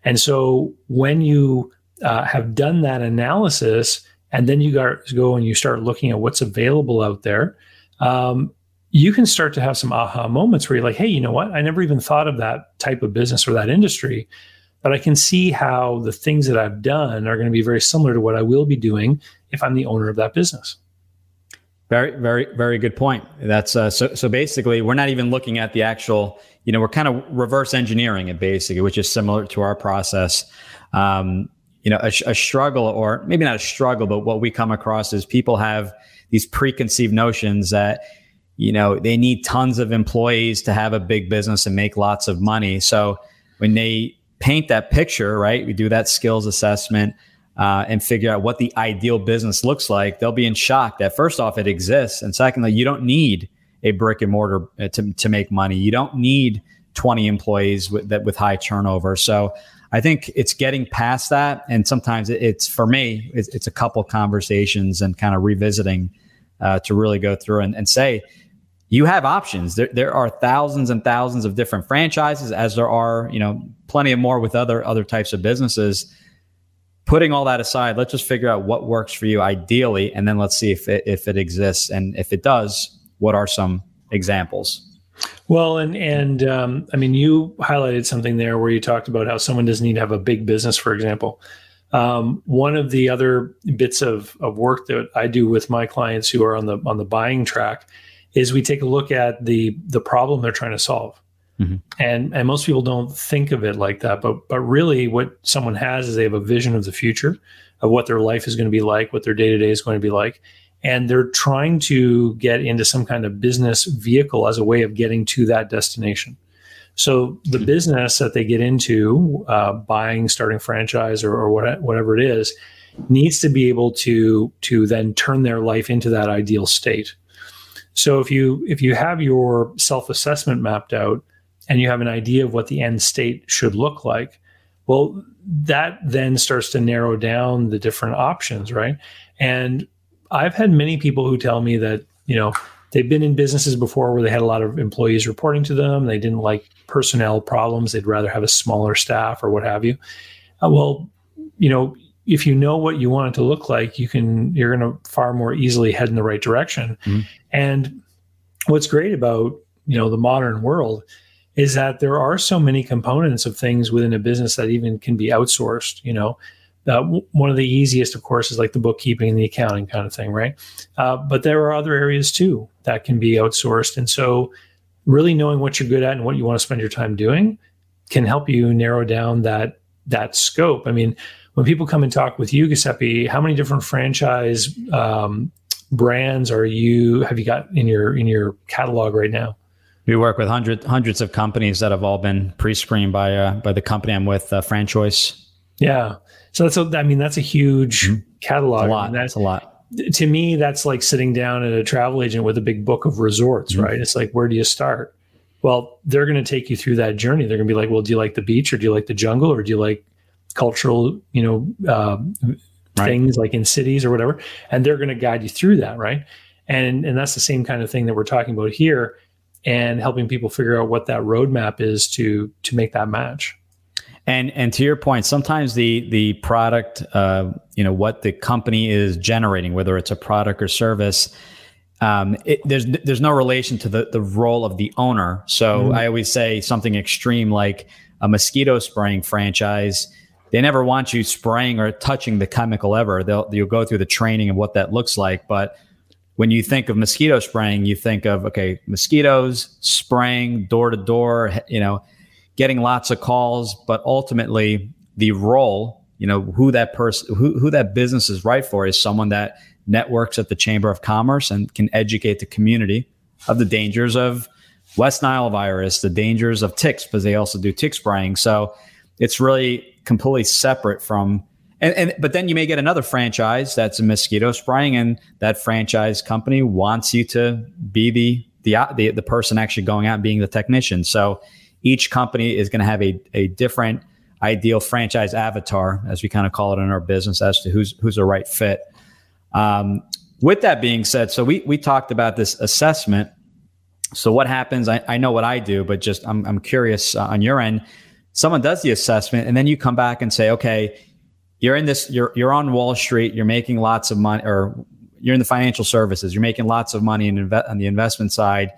And 0.04 0.19
so, 0.19 0.74
when 0.88 1.22
you 1.22 1.72
uh, 2.01 2.24
have 2.24 2.56
done 2.56 2.81
that 2.81 3.01
analysis, 3.01 4.02
and 4.31 4.48
then 4.48 4.62
you 4.62 4.72
go 4.72 5.36
and 5.36 5.45
you 5.45 5.54
start 5.54 5.84
looking 5.84 6.10
at 6.10 6.19
what's 6.19 6.42
available 6.42 7.02
out 7.02 7.24
there, 7.24 7.57
um, 8.00 8.54
you 8.92 9.12
can 9.12 9.25
start 9.25 9.54
to 9.54 9.62
have 9.62 9.78
some 9.78 9.92
aha 9.92 10.28
moments 10.28 10.69
where 10.69 10.78
you're 10.78 10.86
like, 10.86 10.95
hey, 10.95 11.07
you 11.07 11.19
know 11.19 11.31
what? 11.31 11.52
I 11.52 11.62
never 11.62 11.81
even 11.81 12.00
thought 12.00 12.28
of 12.28 12.38
that 12.38 12.78
type 12.80 13.04
of 13.04 13.13
business 13.13 13.48
or 13.48 13.54
that 13.54 13.69
industry 13.69 14.28
but 14.81 14.94
I 14.94 14.98
can 14.98 15.16
see 15.16 15.52
how 15.52 16.00
the 16.00 16.12
things 16.12 16.48
that 16.48 16.58
I've 16.58 16.81
done 16.81 17.28
are 17.28 17.36
going 17.36 17.48
to 17.48 17.52
be 17.52 17.62
very 17.62 17.81
similar 17.81 18.14
to 18.14 18.22
what 18.22 18.36
I 18.36 18.42
will 18.42 18.66
be 18.66 18.76
doing 18.76 19.22
if 19.52 19.62
I'm 19.62 19.74
the 19.74 19.86
owner 19.86 20.10
of 20.10 20.16
that 20.16 20.34
business. 20.34 20.78
Very, 21.90 22.12
very, 22.20 22.48
very 22.56 22.78
good 22.78 22.96
point. 22.96 23.26
That's 23.42 23.76
uh, 23.76 23.90
so. 23.90 24.14
So 24.14 24.30
basically, 24.30 24.81
we're 24.81 24.94
not 24.94 25.10
even 25.10 25.31
looking 25.31 25.58
at 25.58 25.74
the 25.74 25.81
actual. 25.81 26.40
You 26.66 26.72
know, 26.72 26.80
we're 26.80 26.88
kind 26.88 27.08
of 27.08 27.24
reverse 27.31 27.74
engineering 27.74 28.28
it 28.28 28.40
basically, 28.40 28.81
which 28.81 28.98
is 29.00 29.12
similar 29.12 29.48
to 29.48 29.62
our 29.62 29.76
process. 29.76 30.46
Um, 30.94 31.50
you 31.84 31.90
know 31.90 32.00
a, 32.02 32.12
a 32.28 32.36
struggle 32.36 32.86
or 32.86 33.24
maybe 33.26 33.46
not 33.46 33.56
a 33.56 33.60
struggle 33.60 34.08
but 34.08 34.20
what 34.20 34.42
we 34.42 34.52
come 34.52 34.72
across 34.72 35.14
is 35.14 35.26
people 35.26 35.58
have 35.58 35.94
these 36.30 36.46
preconceived 36.46 37.14
notions 37.14 37.70
that 37.70 38.02
you 38.58 38.72
know 38.72 39.00
they 39.00 39.18
need 39.18 39.44
tons 39.44 39.80
of 39.80 39.92
employees 39.92 40.62
to 40.62 40.74
have 40.74 40.94
a 40.94 41.00
big 41.00 41.30
business 41.30 41.66
and 41.66 41.76
make 41.76 41.96
lots 41.98 42.28
of 42.28 42.42
money 42.42 42.80
so 42.80 43.18
when 43.60 43.74
they 43.74 44.16
paint 44.39 44.68
that 44.69 44.91
picture 44.91 45.38
right? 45.38 45.65
We 45.65 45.74
do 45.74 45.89
that 45.89 46.07
skills 46.07 46.45
assessment 46.45 47.15
uh, 47.57 47.86
and 47.88 48.03
figure 48.03 48.31
out 48.31 48.41
what 48.41 48.57
the 48.57 48.74
ideal 48.77 49.19
business 49.19 49.65
looks 49.65 49.89
like. 49.89 50.19
They'll 50.19 50.31
be 50.31 50.45
in 50.45 50.56
shock 50.56 51.00
that 51.00 51.15
first 51.15 51.39
off 51.39 51.57
it 51.57 51.68
exists 51.68 52.21
and 52.21 52.36
secondly 52.36 52.71
you 52.71 52.86
don't 52.86 53.03
need 53.03 53.50
a 53.83 53.91
brick 53.91 54.21
and 54.21 54.31
mortar 54.31 54.68
uh, 54.80 54.88
to, 54.89 55.13
to 55.13 55.30
make 55.30 55.51
money. 55.51 55.75
You 55.75 55.91
don't 55.91 56.15
need 56.15 56.62
20 56.95 57.27
employees 57.27 57.89
with 57.89 58.09
that 58.09 58.24
with 58.24 58.36
high 58.36 58.57
turnover. 58.57 59.15
So 59.15 59.53
I 59.91 60.01
think 60.01 60.30
it's 60.36 60.53
getting 60.53 60.85
past 60.85 61.30
that, 61.31 61.65
and 61.68 61.88
sometimes 61.88 62.30
it's 62.30 62.68
for 62.68 62.85
me, 62.85 63.31
it's, 63.33 63.47
it's 63.50 63.68
a 63.68 63.71
couple 63.71 64.03
conversations 64.03 65.01
and 65.01 65.18
kind 65.18 65.33
of 65.33 65.42
revisiting 65.42 66.12
uh, 66.59 66.80
to 66.81 66.94
really 66.94 67.19
go 67.19 67.35
through 67.35 67.62
and, 67.62 67.75
and 67.75 67.89
say, 67.89 68.21
you 68.89 69.06
have 69.06 69.24
options. 69.24 69.75
There, 69.75 69.89
there 69.94 70.13
are 70.13 70.30
thousands 70.30 70.89
and 70.89 71.03
thousands 71.03 71.45
of 71.45 71.56
different 71.56 71.88
franchises, 71.88 72.51
as 72.51 72.75
there 72.75 72.89
are, 72.89 73.30
you 73.31 73.39
know, 73.39 73.62
plenty 73.88 74.12
of 74.12 74.19
more 74.19 74.39
with 74.39 74.56
other 74.56 74.83
other 74.86 75.03
types 75.03 75.31
of 75.31 75.41
businesses. 75.41 76.13
Putting 77.06 77.31
all 77.31 77.45
that 77.45 77.59
aside, 77.59 77.97
let's 77.97 78.12
just 78.12 78.27
figure 78.27 78.50
out 78.50 78.63
what 78.63 78.86
works 78.86 79.13
for 79.13 79.25
you 79.25 79.41
ideally, 79.41 80.13
and 80.13 80.27
then 80.27 80.38
let's 80.38 80.57
see 80.57 80.71
if 80.71 80.88
it, 80.88 81.03
if 81.07 81.27
it 81.27 81.38
exists, 81.38 81.89
and 81.89 82.15
if 82.18 82.33
it 82.33 82.44
does, 82.44 83.00
what 83.18 83.33
are 83.33 83.47
some 83.47 83.83
examples? 84.12 84.86
Well, 85.47 85.77
and 85.77 85.95
and 85.95 86.44
um, 86.44 86.88
I 86.94 86.97
mean, 86.97 87.13
you 87.13 87.56
highlighted 87.59 88.06
something 88.06 88.38
there 88.38 88.57
where 88.57 88.69
you 88.69 88.80
talked 88.80 89.07
about 89.07 89.27
how 89.27 89.38
someone 89.38 89.65
doesn't 89.65 89.85
need 89.85 89.94
to 89.94 90.00
have 90.00 90.12
a 90.12 90.19
big 90.19 90.45
business, 90.45 90.77
for 90.77 90.94
example. 90.94 91.42
Um, 91.92 92.44
one 92.45 92.75
of 92.75 92.92
the 92.92 93.09
other 93.09 93.56
bits 93.75 94.03
of, 94.03 94.38
of 94.42 94.59
work 94.59 94.85
that 94.88 95.09
I 95.15 95.25
do 95.25 95.50
with 95.50 95.71
my 95.71 95.88
clients 95.88 96.30
who 96.30 96.44
are 96.44 96.56
on 96.56 96.68
the 96.68 96.77
on 96.85 96.97
the 96.97 97.06
buying 97.06 97.45
track 97.45 97.89
is 98.34 98.54
we 98.54 98.62
take 98.62 98.81
a 98.81 98.86
look 98.86 99.12
at 99.12 99.44
the 99.44 99.78
the 99.88 100.02
problem 100.02 100.42
they're 100.42 100.52
trying 100.52 100.72
to 100.72 100.80
solve. 100.80 101.20
Mm-hmm. 101.60 101.76
And 102.00 102.34
and 102.34 102.48
most 102.48 102.66
people 102.66 102.81
don't 102.81 103.16
think 103.16 103.52
of 103.52 103.64
it 103.64 103.76
like 103.76 104.00
that, 104.00 104.22
but 104.22 104.48
but 104.48 104.62
really 104.62 105.08
what 105.08 105.38
someone 105.44 105.76
has 105.76 106.08
is 106.08 106.16
they 106.16 106.24
have 106.24 106.34
a 106.34 106.40
vision 106.40 106.76
of 106.76 106.86
the 106.86 106.92
future 106.92 107.38
of 107.81 107.92
what 107.92 108.06
their 108.06 108.20
life 108.20 108.48
is 108.48 108.56
going 108.56 108.68
to 108.68 108.72
be 108.72 108.81
like, 108.81 109.12
what 109.12 109.24
their 109.24 109.34
day 109.34 109.50
to 109.50 109.58
day 109.58 109.70
is 109.70 109.81
going 109.81 109.96
to 109.96 110.02
be 110.02 110.12
like, 110.12 110.42
and 110.84 111.10
they're 111.10 111.30
trying 111.30 111.80
to 111.80 112.36
get 112.36 112.64
into 112.66 112.86
some 112.86 113.06
kind 113.06 113.26
of 113.26 113.42
business 113.42 113.86
vehicle 113.86 114.48
as 114.48 114.58
a 114.58 114.64
way 114.64 114.81
of 114.81 114.94
getting 114.94 115.26
to 115.26 115.46
that 115.46 115.70
destination. 115.70 116.38
So 116.96 117.40
the 117.46 117.58
mm-hmm. 117.58 117.66
business 117.66 118.18
that 118.18 118.34
they 118.34 118.44
get 118.44 118.62
into, 118.62 119.46
uh, 119.48 119.74
buying, 119.74 120.28
starting 120.28 120.60
franchise, 120.60 121.24
or, 121.24 121.34
or 121.34 121.50
what, 121.50 121.81
whatever 121.81 122.18
it 122.18 122.24
is, 122.24 122.54
needs 123.08 123.40
to 123.40 123.50
be 123.50 123.70
able 123.70 123.92
to 123.92 124.52
to 124.62 124.86
then 124.88 125.14
turn 125.14 125.44
their 125.44 125.60
life 125.60 125.90
into 125.90 126.10
that 126.10 126.30
ideal 126.30 126.66
state. 126.66 127.16
So 128.00 128.19
if 128.19 128.31
you 128.31 128.63
if 128.68 128.81
you 128.81 128.96
have 128.96 129.22
your 129.22 129.74
self 129.78 130.10
assessment 130.10 130.62
mapped 130.62 130.94
out 130.94 131.24
and 131.68 131.81
you 131.81 131.90
have 131.90 132.01
an 132.01 132.07
idea 132.07 132.46
of 132.46 132.54
what 132.54 132.68
the 132.68 132.81
end 132.81 133.01
state 133.01 133.44
should 133.48 133.75
look 133.75 134.06
like, 134.06 134.40
well, 134.88 135.24
that 135.46 136.00
then 136.04 136.38
starts 136.38 136.69
to 136.72 136.80
narrow 136.80 137.16
down 137.18 137.69
the 137.69 137.80
different 137.80 138.16
options, 138.16 138.72
right? 138.72 138.98
And 139.40 139.88
I've 140.31 140.56
had 140.56 140.72
many 140.72 140.98
people 140.98 141.28
who 141.28 141.38
tell 141.38 141.62
me 141.62 141.78
that, 141.78 142.06
you 142.25 142.36
know, 142.36 142.54
they've 142.92 143.10
been 143.10 143.24
in 143.24 143.36
businesses 143.36 143.75
before 143.75 144.13
where 144.13 144.24
they 144.24 144.30
had 144.30 144.42
a 144.42 144.45
lot 144.45 144.62
of 144.62 144.80
employees 144.80 145.28
reporting 145.28 145.63
to 145.66 145.75
them. 145.75 146.06
They 146.06 146.18
didn't 146.18 146.40
like 146.40 146.69
personnel 146.88 147.42
problems. 147.42 147.92
They'd 147.92 148.07
rather 148.07 148.30
have 148.30 148.44
a 148.44 148.48
smaller 148.48 148.95
staff 148.95 149.44
or 149.44 149.50
what 149.50 149.63
have 149.63 149.84
you. 149.84 149.98
Uh, 150.63 150.69
well, 150.69 151.10
you 151.57 151.69
know, 151.69 151.95
if 152.25 152.45
you 152.45 152.54
know 152.54 152.78
what 152.78 152.98
you 152.98 153.10
want 153.10 153.34
it 153.34 153.34
to 153.36 153.44
look 153.44 153.69
like, 153.69 153.98
you 153.98 154.07
can, 154.07 154.56
you're 154.56 154.75
going 154.75 154.92
to 154.92 155.10
far 155.10 155.34
more 155.34 155.54
easily 155.54 155.92
head 155.92 156.10
in 156.10 156.16
the 156.16 156.24
right 156.24 156.42
direction. 156.42 156.98
Mm-hmm. 157.06 157.22
And 157.51 158.01
what's 158.68 158.88
great 158.88 159.13
about, 159.13 159.54
you 159.88 159.98
know, 159.98 160.10
the 160.10 160.18
modern 160.18 160.62
world 160.62 161.04
is 161.56 161.74
that 161.74 162.00
there 162.00 162.19
are 162.19 162.38
so 162.38 162.60
many 162.60 162.84
components 162.84 163.46
of 163.46 163.57
things 163.57 163.92
within 163.92 164.13
a 164.13 164.19
business 164.19 164.56
that 164.56 164.69
even 164.69 165.00
can 165.00 165.18
be 165.18 165.30
outsourced, 165.30 166.04
you 166.04 166.13
know, 166.13 166.38
uh, 166.88 167.01
one 167.31 167.50
of 167.50 167.56
the 167.56 167.68
easiest, 167.68 168.16
of 168.16 168.24
course, 168.24 168.51
is 168.51 168.57
like 168.57 168.72
the 168.72 168.80
bookkeeping 168.80 169.30
and 169.30 169.38
the 169.38 169.46
accounting 169.46 169.86
kind 169.86 170.06
of 170.06 170.13
thing, 170.13 170.31
right? 170.31 170.56
Uh, 170.98 171.18
but 171.18 171.44
there 171.44 171.62
are 171.63 171.74
other 171.74 171.94
areas 171.94 172.31
too 172.31 172.68
that 172.84 173.04
can 173.04 173.19
be 173.19 173.34
outsourced. 173.34 173.98
And 173.98 174.10
so, 174.10 174.52
really 175.06 175.34
knowing 175.34 175.60
what 175.60 175.80
you're 175.80 175.90
good 175.90 176.04
at 176.04 176.13
and 176.13 176.25
what 176.25 176.36
you 176.36 176.45
want 176.45 176.60
to 176.60 176.63
spend 176.63 176.80
your 176.80 176.90
time 176.90 177.16
doing 177.16 177.57
can 178.10 178.25
help 178.25 178.50
you 178.50 178.74
narrow 178.74 179.04
down 179.04 179.44
that 179.44 179.80
that 180.07 180.36
scope. 180.36 180.88
I 180.88 180.92
mean, 180.92 181.16
when 181.54 181.66
people 181.66 181.86
come 181.86 182.04
and 182.04 182.12
talk 182.12 182.40
with 182.40 182.54
you, 182.54 182.68
Giuseppe, 182.68 183.28
how 183.28 183.42
many 183.42 183.54
different 183.54 183.84
franchise 183.84 184.75
um, 184.92 185.52
brands 185.91 186.51
are 186.51 186.65
you 186.65 187.21
have 187.21 187.39
you 187.39 187.45
got 187.45 187.68
in 187.75 187.88
your 187.88 188.15
in 188.15 188.27
your 188.27 188.56
catalog 188.68 189.13
right 189.13 189.31
now? 189.31 189.56
We 190.06 190.15
work 190.15 190.38
with 190.38 190.47
hundreds 190.47 190.86
hundreds 190.86 191.21
of 191.21 191.31
companies 191.31 191.80
that 191.80 191.91
have 191.91 192.03
all 192.03 192.18
been 192.18 192.53
pre-screened 192.57 193.13
by 193.13 193.36
uh, 193.36 193.53
by 193.56 193.74
the 193.74 193.81
company 193.81 194.13
I'm 194.13 194.25
with, 194.25 194.51
uh, 194.51 194.62
Franchoice. 194.62 195.45
Yeah. 195.77 196.15
So 196.51 196.63
that's 196.63 196.77
a, 196.77 196.97
I 196.97 197.03
mean 197.03 197.18
that's 197.18 197.38
a 197.38 197.41
huge 197.41 198.09
mm-hmm. 198.09 198.21
catalog. 198.41 198.88
A 198.88 198.91
lot. 198.91 199.03
I 199.03 199.12
mean, 199.12 199.21
that's 199.21 199.36
a 199.36 199.39
lot. 199.39 199.75
To 200.13 200.27
me, 200.27 200.56
that's 200.56 200.86
like 200.86 201.01
sitting 201.01 201.33
down 201.33 201.63
at 201.63 201.74
a 201.74 201.83
travel 201.83 202.21
agent 202.21 202.44
with 202.44 202.57
a 202.57 202.62
big 202.62 202.85
book 202.85 203.06
of 203.06 203.19
resorts, 203.19 203.74
mm-hmm. 203.74 203.83
right? 203.83 204.00
It's 204.00 204.15
like 204.15 204.31
where 204.31 204.47
do 204.47 204.56
you 204.56 204.63
start? 204.63 205.15
Well, 205.62 206.00
they're 206.06 206.25
going 206.25 206.42
to 206.42 206.50
take 206.50 206.69
you 206.69 206.77
through 206.77 206.95
that 206.97 207.18
journey. 207.18 207.45
They're 207.45 207.57
going 207.57 207.68
to 207.68 207.74
be 207.74 207.77
like, 207.77 207.89
well, 207.89 208.01
do 208.01 208.12
you 208.12 208.18
like 208.18 208.35
the 208.35 208.42
beach 208.42 208.71
or 208.71 208.77
do 208.77 208.85
you 208.85 208.94
like 208.94 209.07
the 209.07 209.13
jungle 209.13 209.51
or 209.51 209.62
do 209.62 209.69
you 209.69 209.77
like 209.77 210.06
cultural, 210.53 211.19
you 211.33 211.44
know, 211.44 211.92
uh, 211.92 212.18
right. 213.00 213.07
things 213.07 213.38
like 213.38 213.54
in 213.54 213.66
cities 213.66 214.06
or 214.06 214.12
whatever? 214.12 214.40
And 214.72 214.86
they're 214.86 214.98
going 214.98 215.10
to 215.10 215.16
guide 215.16 215.44
you 215.44 215.50
through 215.50 215.78
that, 215.78 215.98
right? 215.98 216.24
And 216.68 217.06
and 217.06 217.18
that's 217.18 217.34
the 217.34 217.40
same 217.40 217.63
kind 217.63 217.81
of 217.81 217.90
thing 217.90 218.06
that 218.06 218.13
we're 218.13 218.24
talking 218.24 218.54
about 218.54 218.72
here, 218.72 219.18
and 219.66 220.00
helping 220.00 220.28
people 220.28 220.50
figure 220.50 220.80
out 220.80 220.90
what 220.90 221.07
that 221.07 221.22
roadmap 221.22 221.81
is 221.81 222.07
to 222.12 222.51
to 222.63 222.75
make 222.75 222.94
that 222.94 223.10
match. 223.10 223.56
And 224.28 224.51
and 224.51 224.72
to 224.74 224.84
your 224.84 224.96
point, 224.96 225.25
sometimes 225.25 225.74
the 225.74 226.07
the 226.12 226.34
product, 226.34 227.04
uh, 227.13 227.51
you 227.75 227.84
know, 227.84 227.94
what 227.94 228.22
the 228.22 228.31
company 228.31 228.92
is 228.92 229.18
generating, 229.18 229.74
whether 229.74 229.98
it's 229.98 230.12
a 230.12 230.16
product 230.16 230.62
or 230.62 230.68
service, 230.68 231.36
um, 232.02 232.38
it, 232.45 232.62
there's 232.63 232.86
there's 232.86 233.22
no 233.22 233.31
relation 233.31 233.80
to 233.80 233.90
the 233.90 234.10
the 234.12 234.22
role 234.22 234.66
of 234.66 234.78
the 234.78 234.94
owner. 234.98 235.44
So 235.48 235.86
mm-hmm. 235.86 235.95
I 235.95 236.06
always 236.06 236.31
say 236.31 236.62
something 236.62 236.94
extreme 236.94 237.50
like 237.50 237.88
a 238.22 238.28
mosquito 238.28 238.78
spraying 238.78 239.24
franchise. 239.24 240.07
They 240.51 240.62
never 240.62 240.84
want 240.84 241.13
you 241.13 241.24
spraying 241.24 241.80
or 241.80 241.92
touching 241.92 242.40
the 242.40 242.48
chemical 242.48 242.96
ever. 242.96 243.24
They'll 243.24 243.50
you'll 243.51 243.68
go 243.68 243.86
through 243.86 244.00
the 244.00 244.06
training 244.06 244.50
of 244.50 244.56
what 244.56 244.74
that 244.74 244.92
looks 244.92 245.18
like, 245.18 245.48
but 245.48 245.78
when 246.35 246.52
you 246.52 246.64
think 246.64 246.88
of 246.88 246.95
mosquito 246.95 247.40
spraying, 247.40 247.85
you 247.85 247.95
think 247.95 248.26
of 248.26 248.45
okay, 248.45 248.80
mosquitoes 248.88 249.78
spraying 249.81 250.68
door 250.68 250.90
to 250.90 250.97
door, 250.97 251.52
you 251.68 251.80
know 251.80 252.04
getting 252.59 252.81
lots 252.81 253.09
of 253.09 253.21
calls, 253.21 253.73
but 253.88 254.04
ultimately 254.06 254.92
the 255.16 255.31
role, 255.31 256.06
you 256.18 256.28
know, 256.28 256.42
who 256.42 256.73
that 256.73 256.92
person, 256.92 257.33
who, 257.33 257.57
who 257.57 257.71
that 257.71 257.95
business 257.95 258.30
is 258.30 258.44
right 258.44 258.66
for 258.66 258.85
is 258.85 259.02
someone 259.02 259.30
that 259.30 259.56
networks 259.88 260.38
at 260.38 260.50
the 260.50 260.57
Chamber 260.57 260.92
of 260.92 261.02
Commerce 261.02 261.52
and 261.52 261.73
can 261.73 261.90
educate 261.94 262.40
the 262.40 262.45
community 262.45 263.09
of 263.47 263.59
the 263.59 263.66
dangers 263.66 264.18
of 264.18 264.50
West 264.97 265.21
Nile 265.21 265.50
virus, 265.50 266.02
the 266.02 266.09
dangers 266.09 266.62
of 266.62 266.76
ticks, 266.76 267.06
because 267.06 267.23
they 267.23 267.33
also 267.33 267.57
do 267.57 267.71
tick 267.71 267.94
spraying. 267.94 268.35
So 268.35 268.76
it's 269.19 269.40
really 269.40 269.85
completely 270.06 270.44
separate 270.44 271.02
from 271.02 271.44
and, 271.81 271.94
and 271.95 272.16
but 272.19 272.33
then 272.33 272.49
you 272.49 272.56
may 272.56 272.66
get 272.66 272.80
another 272.80 273.02
franchise 273.02 273.76
that's 273.76 273.99
a 273.99 274.04
mosquito 274.04 274.52
spraying, 274.52 274.95
and 274.95 275.19
that 275.40 275.61
franchise 275.61 276.21
company 276.21 276.61
wants 276.61 277.14
you 277.14 277.23
to 277.26 277.66
be 277.92 278.11
the 278.11 278.45
the 278.64 278.76
the, 278.95 279.11
the 279.11 279.21
person 279.21 279.57
actually 279.57 279.83
going 279.83 280.06
out 280.06 280.16
and 280.16 280.23
being 280.23 280.40
the 280.40 280.47
technician. 280.47 281.04
So 281.04 281.42
each 281.81 282.11
company 282.11 282.57
is 282.57 282.68
going 282.69 282.81
to 282.81 282.85
have 282.85 283.02
a, 283.02 283.19
a 283.33 283.47
different 283.47 284.04
ideal 284.42 284.80
franchise 284.80 285.33
avatar, 285.33 286.04
as 286.07 286.21
we 286.21 286.30
kind 286.30 286.45
of 286.45 286.52
call 286.52 286.73
it 286.73 286.80
in 286.80 286.90
our 286.90 286.99
business, 286.99 287.42
as 287.42 287.59
to 287.61 287.69
who's 287.69 287.97
who's 288.02 288.16
the 288.16 288.26
right 288.26 288.47
fit. 288.47 288.81
Um, 289.54 290.04
with 290.42 290.61
that 290.61 290.81
being 290.81 291.06
said, 291.06 291.31
so 291.31 291.45
we 291.45 291.64
we 291.66 291.78
talked 291.78 292.11
about 292.11 292.35
this 292.35 292.59
assessment. 292.59 293.30
So 294.14 294.33
what 294.33 294.47
happens? 294.47 294.90
I, 294.90 295.04
I 295.07 295.18
know 295.18 295.31
what 295.31 295.44
I 295.44 295.59
do, 295.59 295.85
but 295.85 296.02
just 296.02 296.28
I'm 296.28 296.45
I'm 296.45 296.59
curious 296.59 297.16
uh, 297.16 297.26
on 297.26 297.42
your 297.42 297.61
end. 297.61 297.85
Someone 298.40 298.62
does 298.62 298.81
the 298.84 298.92
assessment, 298.92 299.50
and 299.50 299.58
then 299.58 299.68
you 299.68 299.76
come 299.76 299.98
back 299.98 300.22
and 300.22 300.31
say, 300.31 300.50
okay, 300.50 300.98
you're 301.60 301.76
in 301.76 301.84
this, 301.84 302.10
you're 302.10 302.31
you're 302.38 302.54
on 302.54 302.72
Wall 302.72 302.96
Street, 302.96 303.34
you're 303.34 303.44
making 303.44 303.81
lots 303.81 304.12
of 304.12 304.18
money, 304.18 304.42
or 304.46 304.74
you're 305.19 305.34
in 305.34 305.40
the 305.40 305.46
financial 305.46 305.84
services, 305.84 306.34
you're 306.34 306.42
making 306.42 306.66
lots 306.66 306.94
of 306.94 307.04
money 307.04 307.28
in 307.28 307.36
inve- 307.36 307.69
on 307.69 307.80
the 307.80 307.86
investment 307.86 308.31
side. 308.31 308.72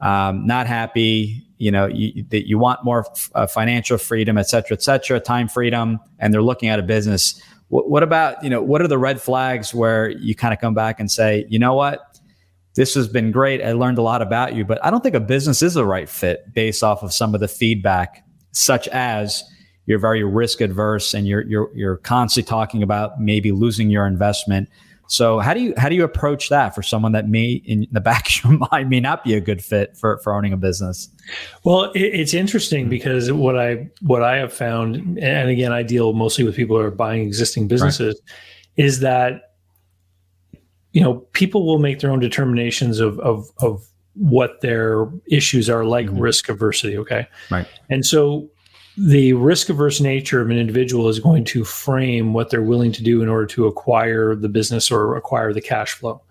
Um, 0.00 0.44
not 0.44 0.66
happy, 0.66 1.46
you 1.56 1.70
know 1.70 1.86
that 1.86 2.48
you 2.48 2.58
want 2.58 2.82
more 2.82 3.06
f- 3.06 3.30
uh, 3.36 3.46
financial 3.46 3.96
freedom 3.96 4.36
et 4.38 4.48
cetera 4.48 4.76
et 4.76 4.82
cetera 4.82 5.20
time 5.20 5.46
freedom 5.46 6.00
and 6.18 6.34
they're 6.34 6.42
looking 6.42 6.68
at 6.68 6.80
a 6.80 6.82
business. 6.82 7.40
What, 7.68 7.88
what 7.88 8.02
about 8.02 8.42
you 8.42 8.50
know 8.50 8.60
what 8.60 8.82
are 8.82 8.88
the 8.88 8.98
red 8.98 9.22
flags 9.22 9.72
where 9.72 10.10
you 10.10 10.34
kind 10.34 10.52
of 10.52 10.58
come 10.58 10.74
back 10.74 10.98
and 10.98 11.08
say 11.08 11.46
you 11.48 11.60
know 11.60 11.74
what? 11.74 12.00
This 12.74 12.94
has 12.94 13.06
been 13.06 13.30
great. 13.30 13.62
I 13.62 13.70
learned 13.70 13.98
a 13.98 14.02
lot 14.02 14.20
about 14.20 14.56
you 14.56 14.64
but 14.64 14.84
i 14.84 14.90
don't 14.90 15.02
think 15.02 15.14
a 15.14 15.20
business 15.20 15.62
is 15.62 15.74
the 15.74 15.86
right 15.86 16.08
fit 16.08 16.52
based 16.52 16.82
off 16.82 17.04
of 17.04 17.12
some 17.12 17.36
of 17.36 17.40
the 17.40 17.48
feedback 17.48 18.25
such 18.56 18.88
as 18.88 19.44
you're 19.84 19.98
very 19.98 20.24
risk 20.24 20.60
adverse 20.60 21.12
and 21.12 21.26
you're 21.26 21.42
you're 21.42 21.70
you're 21.74 21.96
constantly 21.98 22.48
talking 22.48 22.82
about 22.82 23.20
maybe 23.20 23.52
losing 23.52 23.90
your 23.90 24.06
investment. 24.06 24.68
So 25.08 25.38
how 25.38 25.54
do 25.54 25.60
you 25.60 25.74
how 25.76 25.88
do 25.88 25.94
you 25.94 26.02
approach 26.02 26.48
that 26.48 26.74
for 26.74 26.82
someone 26.82 27.12
that 27.12 27.28
may 27.28 27.62
in 27.64 27.86
the 27.92 28.00
back 28.10 28.26
of 28.28 28.44
your 28.44 28.68
mind 28.72 28.88
may 28.88 28.98
not 28.98 29.24
be 29.24 29.34
a 29.34 29.40
good 29.40 29.62
fit 29.62 29.96
for 29.96 30.18
for 30.18 30.34
owning 30.34 30.54
a 30.54 30.56
business? 30.56 31.08
Well, 31.64 31.92
it, 31.92 32.00
it's 32.00 32.32
interesting 32.32 32.88
because 32.88 33.30
what 33.30 33.58
I 33.58 33.88
what 34.00 34.22
I 34.22 34.36
have 34.36 34.52
found, 34.52 35.18
and 35.18 35.50
again, 35.50 35.72
I 35.72 35.82
deal 35.82 36.14
mostly 36.14 36.42
with 36.42 36.56
people 36.56 36.76
who 36.76 36.82
are 36.82 36.90
buying 36.90 37.22
existing 37.22 37.68
businesses, 37.68 38.20
right. 38.26 38.84
is 38.84 39.00
that 39.00 39.52
you 40.92 41.02
know 41.02 41.26
people 41.32 41.66
will 41.66 41.78
make 41.78 42.00
their 42.00 42.10
own 42.10 42.20
determinations 42.20 43.00
of 43.00 43.20
of 43.20 43.50
of 43.58 43.86
what 44.18 44.60
their 44.60 45.06
issues 45.30 45.68
are 45.70 45.84
like 45.84 46.06
mm-hmm. 46.06 46.20
risk 46.20 46.46
aversity 46.46 46.96
okay 46.96 47.26
right 47.50 47.68
and 47.90 48.04
so 48.04 48.48
the 48.96 49.34
risk 49.34 49.68
averse 49.68 50.00
nature 50.00 50.40
of 50.40 50.50
an 50.50 50.56
individual 50.56 51.08
is 51.08 51.20
going 51.20 51.44
to 51.44 51.64
frame 51.64 52.32
what 52.32 52.50
they're 52.50 52.62
willing 52.62 52.92
to 52.92 53.02
do 53.02 53.22
in 53.22 53.28
order 53.28 53.46
to 53.46 53.66
acquire 53.66 54.34
the 54.34 54.48
business 54.48 54.90
or 54.90 55.16
acquire 55.16 55.52
the 55.52 55.60
cash 55.60 55.92
flow. 55.92 56.22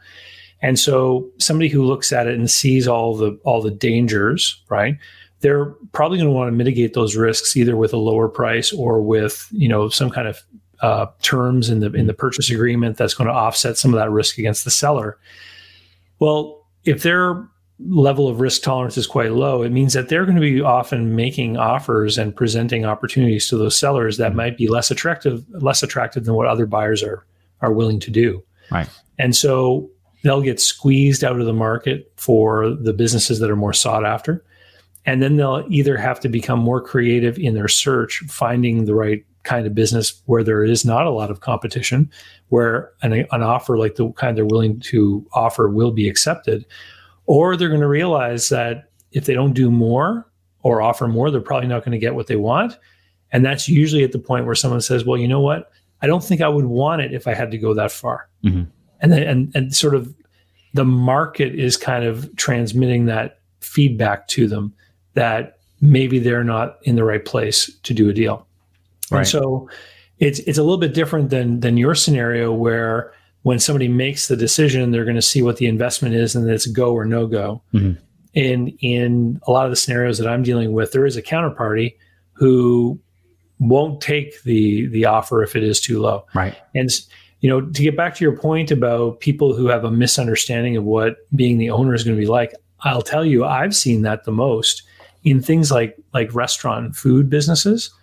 And 0.62 0.80
so 0.80 1.30
somebody 1.38 1.70
who 1.70 1.86
looks 1.86 2.12
at 2.12 2.28
it 2.28 2.36
and 2.36 2.50
sees 2.50 2.88
all 2.88 3.16
the 3.16 3.40
all 3.44 3.62
the 3.62 3.72
dangers, 3.72 4.64
right? 4.68 4.98
They're 5.42 5.66
probably 5.92 6.18
going 6.18 6.30
to 6.30 6.34
want 6.34 6.48
to 6.48 6.56
mitigate 6.56 6.94
those 6.94 7.16
risks 7.16 7.56
either 7.56 7.76
with 7.76 7.94
a 7.94 7.98
lower 7.98 8.28
price 8.28 8.74
or 8.74 9.00
with, 9.00 9.48
you 9.52 9.68
know, 9.68 9.90
some 9.90 10.10
kind 10.10 10.28
of 10.28 10.42
uh, 10.82 11.06
terms 11.22 11.70
in 11.70 11.82
the 11.82 11.92
in 11.94 12.08
the 12.08 12.14
purchase 12.16 12.50
agreement 12.50 12.98
that's 12.98 13.14
going 13.14 13.28
to 13.28 13.34
offset 13.34 13.78
some 13.78 13.94
of 13.94 14.00
that 14.00 14.10
risk 14.10 14.40
against 14.40 14.64
the 14.66 14.72
seller. 14.72 15.20
Well, 16.18 16.66
if 16.84 17.04
they're 17.04 17.48
level 17.80 18.28
of 18.28 18.40
risk 18.40 18.64
tolerance 18.64 18.98
is 18.98 19.08
quite 19.08 19.34
low, 19.34 19.62
it 19.62 19.72
means 19.72 19.94
that 19.94 20.10
they're 20.10 20.26
going 20.26 20.36
to 20.36 20.42
be 20.42 20.62
often 20.62 21.16
making 21.16 21.58
offers 21.58 22.18
and 22.18 22.36
presenting 22.36 22.86
opportunities 22.86 23.50
to 23.50 23.58
those 23.58 23.78
sellers 23.78 24.18
that 24.18 24.30
mm-hmm. 24.30 24.38
might 24.38 24.58
be 24.58 24.68
less 24.68 24.92
attractive, 24.92 25.44
less 25.50 25.84
attractive 25.84 26.26
than 26.26 26.36
what 26.36 26.48
other 26.48 26.66
buyers 26.66 27.04
are 27.04 27.26
are 27.62 27.72
willing 27.72 28.00
to 28.02 28.12
do. 28.12 28.44
Right. 28.72 28.90
And 29.18 29.36
so 29.36 29.90
they'll 30.24 30.42
get 30.42 30.60
squeezed 30.60 31.24
out 31.24 31.40
of 31.40 31.46
the 31.46 31.54
market 31.54 32.12
for 32.18 32.70
the 32.70 32.94
businesses 32.94 33.40
that 33.40 33.50
are 33.50 33.56
more 33.56 33.74
sought 33.74 34.06
after. 34.06 34.44
And 35.06 35.22
then 35.22 35.36
they'll 35.36 35.66
either 35.70 35.98
have 35.98 36.20
to 36.22 36.30
become 36.30 36.60
more 36.60 36.82
creative 36.82 37.38
in 37.38 37.54
their 37.54 37.68
search, 37.68 38.24
finding 38.28 38.86
the 38.86 38.96
right 38.96 39.24
kind 39.44 39.68
of 39.68 39.76
business 39.76 40.22
where 40.26 40.44
there 40.44 40.64
is 40.64 40.84
not 40.84 41.06
a 41.06 41.12
lot 41.12 41.30
of 41.30 41.42
competition, 41.42 42.10
where 42.50 42.92
an, 43.04 43.14
an 43.14 43.44
offer 43.44 43.78
like 43.78 43.96
the 43.96 44.12
kind 44.14 44.36
they're 44.36 44.46
willing 44.46 44.80
to 44.80 45.26
offer 45.34 45.70
will 45.70 45.92
be 45.92 46.10
accepted, 46.10 46.66
or 47.26 47.56
they're 47.56 47.70
going 47.70 47.82
to 47.82 47.88
realize 47.88 48.50
that 48.50 48.90
if 49.12 49.26
they 49.26 49.34
don't 49.34 49.54
do 49.54 49.72
more 49.72 50.28
or 50.62 50.82
offer 50.82 51.08
more, 51.08 51.32
they're 51.32 51.42
probably 51.42 51.68
not 51.68 51.84
going 51.84 51.94
to 51.94 51.98
get 52.00 52.16
what 52.16 52.28
they 52.28 52.36
want. 52.36 52.78
And 53.32 53.46
that's 53.46 53.68
usually 53.68 54.04
at 54.04 54.12
the 54.12 54.20
point 54.20 54.46
where 54.46 54.56
someone 54.56 54.82
says, 54.82 55.06
well, 55.06 55.18
you 55.18 55.28
know 55.28 55.42
what? 55.42 55.72
I 56.02 56.08
don't 56.08 56.24
think 56.24 56.42
I 56.42 56.48
would 56.48 56.66
want 56.66 57.02
it 57.02 57.14
if 57.14 57.28
I 57.28 57.34
had 57.34 57.52
to 57.52 57.58
go 57.58 57.74
that 57.74 57.92
far. 57.92 58.30
Mm-hmm. 58.44 58.64
And 59.02 59.12
then, 59.12 59.24
and, 59.24 59.52
and 59.56 59.76
sort 59.76 59.96
of 59.96 60.14
the 60.74 60.86
market 60.86 61.56
is 61.56 61.78
kind 61.78 62.04
of 62.04 62.34
transmitting 62.36 63.06
that 63.06 63.40
feedback 63.62 64.28
to 64.30 64.48
them 64.48 64.74
that 65.14 65.60
maybe 65.82 66.20
they're 66.20 66.44
not 66.44 66.78
in 66.84 66.96
the 66.96 67.04
right 67.04 67.24
place 67.24 67.72
to 67.84 67.94
do 67.94 68.10
a 68.10 68.14
deal. 68.14 68.46
Right. 69.10 69.20
And 69.20 69.28
so 69.28 69.70
it's, 70.20 70.40
it's 70.40 70.58
a 70.58 70.64
little 70.64 70.78
bit 70.78 70.94
different 70.94 71.30
than, 71.30 71.60
than 71.62 71.78
your 71.78 71.96
scenario 71.96 72.54
where 72.54 73.14
when 73.46 73.60
somebody 73.60 73.88
makes 73.88 74.28
the 74.28 74.36
decision, 74.36 74.90
they're 74.90 75.06
going 75.06 75.16
to 75.16 75.22
see 75.22 75.44
what 75.44 75.58
the 75.58 75.68
investment 75.68 76.16
is 76.16 76.34
and 76.34 76.48
that 76.48 76.54
it's 76.56 76.66
go 76.66 76.94
or 76.94 77.06
no 77.06 77.28
go. 77.28 77.62
Mm-hmm. 77.76 78.02
And 78.34 78.74
in 78.80 79.40
a 79.46 79.52
lot 79.52 79.66
of 79.66 79.72
the 79.72 79.76
scenarios 79.76 80.18
that 80.18 80.28
I'm 80.28 80.42
dealing 80.42 80.74
with, 80.74 80.94
there 80.94 81.06
is 81.06 81.16
a 81.16 81.22
counterparty 81.22 81.96
who 82.34 83.00
won't 83.60 84.02
take 84.02 84.42
the 84.42 84.88
the 84.88 85.06
offer 85.06 85.44
if 85.44 85.56
it 85.56 85.62
is 85.62 85.80
too 85.80 86.02
low. 86.02 86.26
Right. 86.34 86.56
And 86.74 86.90
you 87.42 87.48
know, 87.48 87.62
to 87.62 87.84
get 87.84 87.96
back 87.96 88.16
to 88.16 88.24
your 88.24 88.36
point 88.36 88.72
about 88.72 89.20
people 89.20 89.54
who 89.54 89.68
have 89.68 89.84
a 89.84 89.92
misunderstanding 89.92 90.76
of 90.76 90.84
what 90.84 91.18
being 91.36 91.60
the 91.60 91.70
owner 91.70 91.94
is 91.94 92.04
going 92.04 92.18
to 92.18 92.20
be 92.20 92.26
like, 92.26 92.52
I'll 92.80 93.04
tell 93.04 93.24
you, 93.24 93.46
I've 93.46 93.76
seen 93.76 94.02
that 94.02 94.24
the 94.24 94.32
most 94.32 94.82
in 95.24 95.40
things 95.40 95.70
like 95.70 95.96
like 96.16 96.34
restaurant 96.34 96.86
and 96.86 96.98
food 96.98 97.30
businesses 97.30 97.94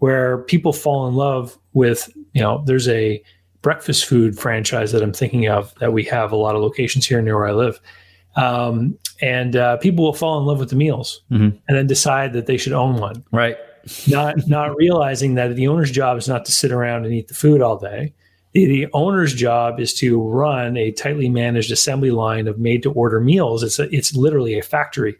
where 0.00 0.38
people 0.38 0.72
fall 0.72 1.06
in 1.06 1.14
love 1.14 1.56
with, 1.72 2.12
you 2.32 2.42
know, 2.42 2.64
there's 2.66 2.88
a 2.88 3.22
breakfast 3.62 4.06
food 4.06 4.38
franchise 4.38 4.92
that 4.92 5.02
I'm 5.02 5.12
thinking 5.12 5.48
of 5.48 5.74
that 5.76 5.92
we 5.92 6.04
have 6.04 6.32
a 6.32 6.36
lot 6.36 6.54
of 6.54 6.62
locations 6.62 7.06
here 7.06 7.20
near 7.20 7.36
where 7.36 7.48
I 7.48 7.52
live. 7.52 7.80
Um, 8.36 8.96
and 9.20 9.56
uh, 9.56 9.78
people 9.78 10.04
will 10.04 10.14
fall 10.14 10.38
in 10.38 10.46
love 10.46 10.60
with 10.60 10.70
the 10.70 10.76
meals 10.76 11.22
mm-hmm. 11.30 11.56
and 11.66 11.76
then 11.76 11.86
decide 11.86 12.32
that 12.34 12.46
they 12.46 12.56
should 12.56 12.72
own 12.72 12.96
one. 12.96 13.24
Right. 13.32 13.56
not 14.06 14.46
not 14.46 14.76
realizing 14.76 15.34
that 15.34 15.56
the 15.56 15.68
owner's 15.68 15.90
job 15.90 16.18
is 16.18 16.28
not 16.28 16.44
to 16.44 16.52
sit 16.52 16.70
around 16.70 17.04
and 17.04 17.14
eat 17.14 17.28
the 17.28 17.34
food 17.34 17.62
all 17.62 17.78
day. 17.78 18.12
The, 18.52 18.66
the 18.66 18.86
owner's 18.92 19.34
job 19.34 19.80
is 19.80 19.92
to 19.94 20.22
run 20.22 20.76
a 20.76 20.92
tightly 20.92 21.28
managed 21.28 21.70
assembly 21.70 22.10
line 22.10 22.48
of 22.48 22.58
made 22.58 22.82
to 22.84 22.92
order 22.92 23.20
meals. 23.20 23.62
It's 23.62 23.78
a, 23.78 23.94
it's 23.94 24.14
literally 24.14 24.58
a 24.58 24.62
factory, 24.62 25.16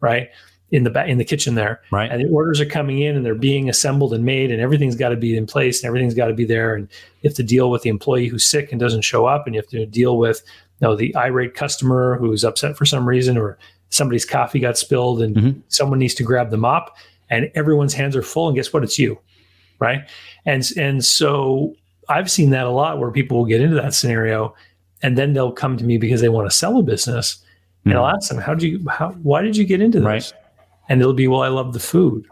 right? 0.00 0.30
In 0.72 0.84
the 0.84 0.90
ba- 0.90 1.06
in 1.06 1.18
the 1.18 1.24
kitchen 1.24 1.54
there. 1.54 1.80
Right. 1.90 2.10
And 2.10 2.20
the 2.20 2.28
orders 2.30 2.60
are 2.60 2.66
coming 2.66 2.98
in 2.98 3.14
and 3.14 3.24
they're 3.24 3.34
being 3.34 3.68
assembled 3.68 4.14
and 4.14 4.24
made 4.24 4.50
and 4.50 4.60
everything's 4.60 4.96
got 4.96 5.10
to 5.10 5.16
be 5.16 5.36
in 5.36 5.46
place 5.46 5.82
and 5.82 5.86
everything's 5.86 6.14
got 6.14 6.26
to 6.26 6.34
be 6.34 6.46
there. 6.46 6.74
And 6.74 6.88
you 7.20 7.28
have 7.28 7.36
to 7.36 7.42
deal 7.42 7.70
with 7.70 7.82
the 7.82 7.90
employee 7.90 8.26
who's 8.26 8.44
sick 8.44 8.72
and 8.72 8.80
doesn't 8.80 9.02
show 9.02 9.26
up, 9.26 9.46
and 9.46 9.54
you 9.54 9.60
have 9.60 9.70
to 9.70 9.86
deal 9.86 10.18
with 10.18 10.42
you 10.80 10.88
know 10.88 10.96
the 10.96 11.14
irate 11.14 11.54
customer 11.54 12.16
who's 12.18 12.42
upset 12.42 12.76
for 12.76 12.86
some 12.86 13.08
reason 13.08 13.38
or 13.38 13.58
somebody's 13.90 14.24
coffee 14.24 14.58
got 14.58 14.78
spilled 14.78 15.22
and 15.22 15.36
mm-hmm. 15.36 15.60
someone 15.68 15.98
needs 15.98 16.14
to 16.14 16.22
grab 16.22 16.50
the 16.50 16.56
mop 16.56 16.96
and 17.30 17.50
everyone's 17.54 17.94
hands 17.94 18.16
are 18.16 18.22
full 18.22 18.48
and 18.48 18.56
guess 18.56 18.72
what 18.72 18.82
it's 18.82 18.98
you 18.98 19.18
right 19.78 20.08
and 20.46 20.70
and 20.76 21.04
so 21.04 21.74
i've 22.08 22.30
seen 22.30 22.50
that 22.50 22.66
a 22.66 22.70
lot 22.70 22.98
where 22.98 23.10
people 23.10 23.36
will 23.38 23.44
get 23.44 23.60
into 23.60 23.76
that 23.76 23.94
scenario 23.94 24.54
and 25.02 25.16
then 25.18 25.34
they'll 25.34 25.52
come 25.52 25.76
to 25.76 25.84
me 25.84 25.98
because 25.98 26.20
they 26.20 26.28
want 26.28 26.50
to 26.50 26.56
sell 26.56 26.78
a 26.78 26.82
business 26.82 27.36
mm-hmm. 27.36 27.90
and 27.90 27.98
i'll 27.98 28.06
ask 28.06 28.28
them 28.28 28.38
how 28.38 28.54
did 28.54 28.62
you 28.62 28.88
how 28.88 29.10
why 29.22 29.42
did 29.42 29.56
you 29.56 29.64
get 29.64 29.80
into 29.80 30.00
this 30.00 30.06
right 30.06 30.32
and 30.92 31.00
it'll 31.00 31.14
be, 31.14 31.26
well, 31.26 31.40
I 31.40 31.48
love 31.48 31.72
the 31.72 31.80
food. 31.80 32.26